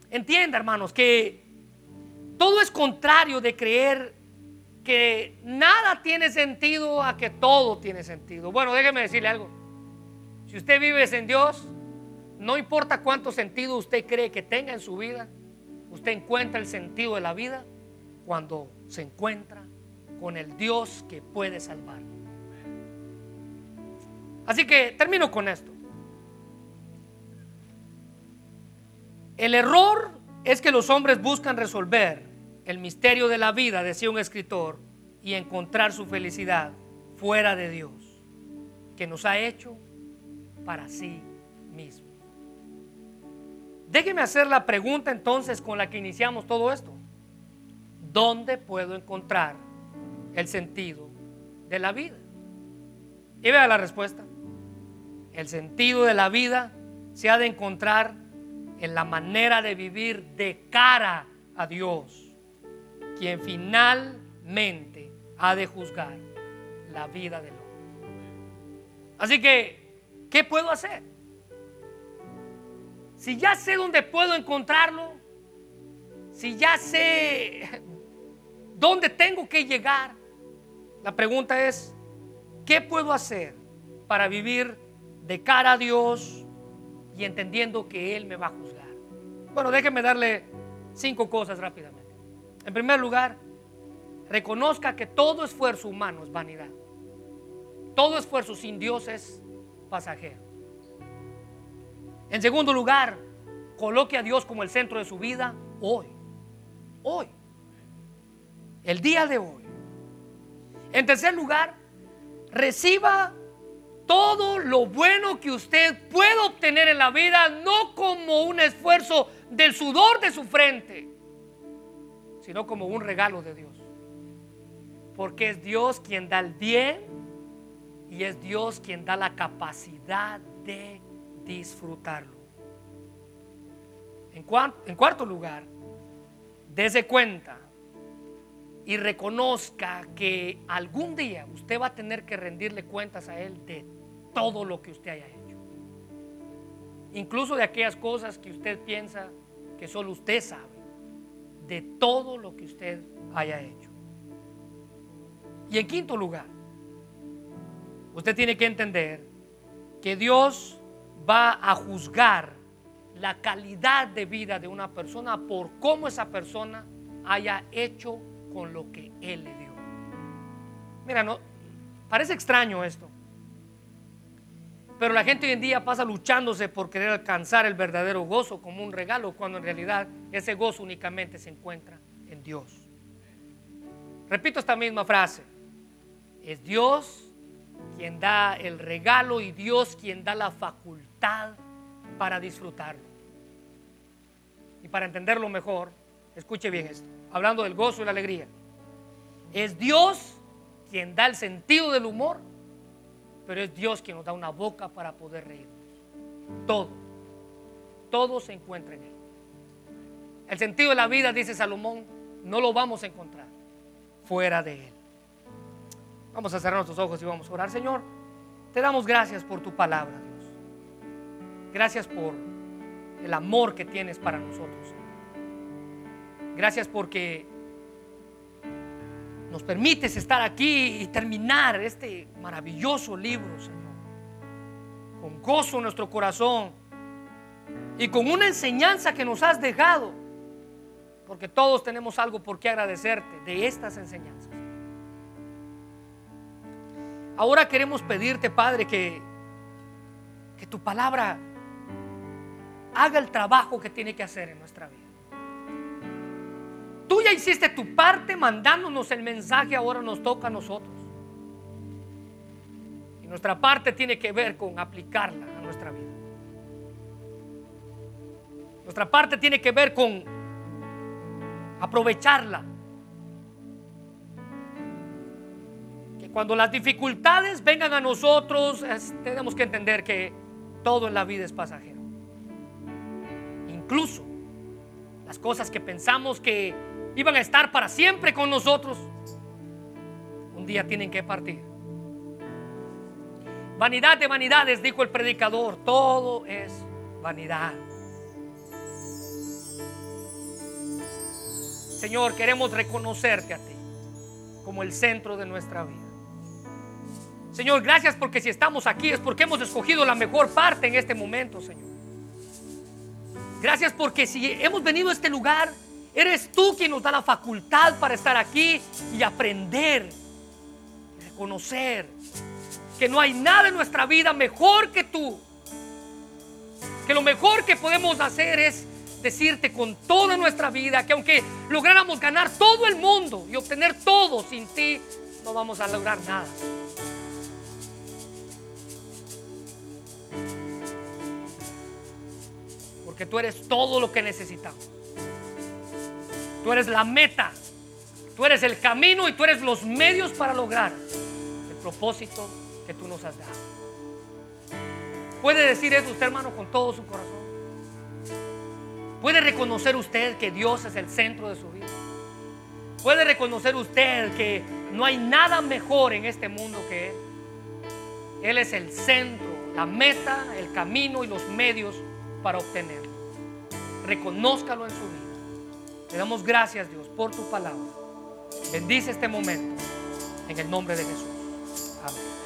[0.09, 1.45] Entienda, hermanos, que
[2.39, 4.16] todo es contrario de creer
[4.88, 8.54] que nada tiene sentido a que todo tiene sentido.
[8.54, 9.50] Bueno, déjeme decirle algo.
[10.46, 11.68] Si usted vive sin Dios,
[12.40, 15.28] no importa cuánto sentido usted cree que tenga en su vida,
[15.92, 17.66] usted encuentra el sentido de la vida
[18.26, 19.62] cuando se encuentra
[20.22, 22.00] con el Dios que puede salvar.
[24.46, 25.70] Así que termino con esto.
[29.36, 30.12] El error
[30.46, 32.26] es que los hombres buscan resolver
[32.68, 34.78] el misterio de la vida, decía un escritor,
[35.24, 36.74] y encontrar su felicidad
[37.15, 38.22] fuera de Dios,
[38.97, 39.78] que nos ha hecho
[40.65, 41.22] para sí
[41.72, 42.07] mismo.
[43.89, 46.93] Déjeme hacer la pregunta entonces con la que iniciamos todo esto.
[48.11, 49.55] ¿Dónde puedo encontrar
[50.36, 51.09] el sentido
[51.70, 52.18] de la vida?
[53.41, 54.26] Y vea la respuesta.
[55.32, 56.74] El sentido de la vida
[57.13, 58.13] se ha de encontrar
[58.80, 62.26] en la manera de vivir de cara a Dios
[63.18, 66.18] quien finalmente ha de juzgar
[66.93, 68.07] la vida del hombre.
[69.18, 71.03] Así que, ¿qué puedo hacer?
[73.15, 75.13] Si ya sé dónde puedo encontrarlo,
[76.32, 77.82] si ya sé
[78.76, 80.13] dónde tengo que llegar,
[81.03, 81.95] la pregunta es,
[82.65, 83.55] ¿qué puedo hacer
[84.07, 84.78] para vivir
[85.24, 86.45] de cara a Dios
[87.15, 88.88] y entendiendo que Él me va a juzgar?
[89.53, 90.43] Bueno, déjenme darle
[90.93, 91.97] cinco cosas rápidamente.
[92.68, 93.38] En primer lugar,
[94.30, 96.68] reconozca que todo esfuerzo humano es vanidad.
[97.95, 99.41] Todo esfuerzo sin Dios es
[99.89, 100.41] pasajero.
[102.30, 103.18] En segundo lugar,
[103.78, 106.07] coloque a Dios como el centro de su vida hoy.
[107.03, 107.30] Hoy.
[108.84, 109.63] El día de hoy.
[110.91, 111.74] En tercer lugar,
[112.51, 113.34] reciba
[114.05, 119.74] todo lo bueno que usted puede obtener en la vida, no como un esfuerzo del
[119.74, 121.16] sudor de su frente,
[122.48, 123.78] sino como un regalo de Dios.
[125.18, 127.02] Porque es Dios quien da el bien
[128.10, 131.02] y es Dios quien da la capacidad de
[131.43, 132.38] disfrutarlo.
[134.32, 134.43] En,
[134.95, 135.66] cuarto lugar,
[136.74, 137.60] dese cuenta
[138.86, 143.86] y reconozca que algún día usted va a tener que rendirle cuentas a Él de
[144.34, 145.58] todo lo que usted haya hecho.
[147.12, 149.32] Incluso de aquellas cosas que usted piensa
[149.78, 150.76] que solo usted sabe.
[151.68, 153.01] De todo lo que usted
[153.34, 153.89] haya hecho.
[155.70, 156.45] Y en quinto lugar,
[158.13, 159.28] usted tiene que entender
[160.01, 160.80] que Dios
[161.30, 162.53] va a juzgar
[163.15, 166.86] la calidad de vida de una persona por cómo esa persona
[167.26, 168.20] haya hecho
[168.53, 169.72] con lo que Él le dio.
[171.05, 171.39] Mira, no,
[172.09, 173.07] parece extraño esto.
[175.00, 178.84] Pero la gente hoy en día pasa luchándose por querer alcanzar el verdadero gozo como
[178.84, 182.89] un regalo, cuando en realidad ese gozo únicamente se encuentra en Dios.
[184.28, 185.43] Repito esta misma frase.
[186.43, 187.32] Es Dios
[187.98, 191.54] quien da el regalo y Dios quien da la facultad
[192.18, 193.04] para disfrutarlo.
[194.84, 195.91] Y para entenderlo mejor,
[196.36, 198.48] escuche bien esto, hablando del gozo y la alegría.
[199.54, 200.38] Es Dios
[200.89, 202.39] quien da el sentido del humor
[203.48, 205.74] pero es Dios quien nos da una boca para poder reírnos.
[206.68, 206.89] Todo,
[208.12, 209.14] todo se encuentra en Él.
[210.50, 212.06] El sentido de la vida, dice Salomón,
[212.43, 213.48] no lo vamos a encontrar
[214.26, 214.93] fuera de Él.
[216.34, 217.70] Vamos a cerrar nuestros ojos y vamos a orar.
[217.72, 218.02] Señor,
[218.74, 220.52] te damos gracias por tu palabra, Dios.
[221.74, 222.34] Gracias por
[223.24, 224.93] el amor que tienes para nosotros.
[226.58, 227.45] Gracias porque
[229.52, 233.78] nos permites estar aquí y terminar este maravilloso libro, Señor.
[235.22, 236.72] Con gozo en nuestro corazón
[237.98, 240.12] y con una enseñanza que nos has dejado.
[241.26, 244.52] Porque todos tenemos algo por qué agradecerte de estas enseñanzas.
[247.38, 249.22] Ahora queremos pedirte, Padre, que,
[250.58, 251.38] que tu palabra
[252.95, 254.66] haga el trabajo que tiene que hacer en.
[257.08, 260.93] Tú ya hiciste tu parte mandándonos el mensaje, ahora nos toca a nosotros.
[263.24, 266.12] Y nuestra parte tiene que ver con aplicarla a nuestra vida.
[268.84, 270.24] Nuestra parte tiene que ver con
[271.80, 272.64] aprovecharla.
[276.20, 278.86] Que cuando las dificultades vengan a nosotros,
[279.24, 280.34] tenemos que entender que
[280.84, 281.99] todo en la vida es pasajero.
[283.68, 284.26] Incluso
[285.26, 286.74] las cosas que pensamos que
[287.18, 288.97] iban a estar para siempre con nosotros,
[290.55, 291.61] un día tienen que partir.
[293.80, 296.72] Vanidad de vanidades, dijo el predicador, todo es
[297.22, 297.74] vanidad.
[301.99, 303.74] Señor, queremos reconocerte a ti
[304.63, 305.97] como el centro de nuestra vida.
[307.51, 311.15] Señor, gracias porque si estamos aquí es porque hemos escogido la mejor parte en este
[311.15, 311.88] momento, Señor.
[313.63, 315.70] Gracias porque si hemos venido a este lugar
[316.18, 318.82] Eres tú quien nos da la facultad para estar aquí
[319.15, 320.09] y aprender,
[321.24, 322.09] reconocer
[322.97, 325.39] que no hay nada en nuestra vida mejor que tú.
[327.05, 328.84] Que lo mejor que podemos hacer es
[329.22, 334.43] decirte con toda nuestra vida que aunque lográramos ganar todo el mundo y obtener todo
[334.49, 334.99] sin ti,
[335.43, 336.47] no vamos a lograr nada.
[343.05, 344.97] Porque tú eres todo lo que necesitamos.
[346.68, 347.53] Tú eres la meta.
[348.36, 352.45] Tú eres el camino y tú eres los medios para lograr el propósito
[352.86, 353.53] que tú nos has dado.
[355.41, 357.39] ¿Puede decir eso usted, hermano, con todo su corazón?
[359.22, 361.86] ¿Puede reconocer usted que Dios es el centro de su vida?
[363.01, 364.61] ¿Puede reconocer usted que
[364.91, 367.15] no hay nada mejor en este mundo que Él?
[368.43, 371.95] Él es el centro, la meta, el camino y los medios
[372.43, 373.13] para obtenerlo.
[374.05, 375.07] Reconózcalo en su.
[376.10, 377.78] Te damos gracias, Dios, por tu palabra.
[378.72, 379.82] Bendice este momento
[380.47, 381.97] en el nombre de Jesús.
[382.01, 382.37] Amén.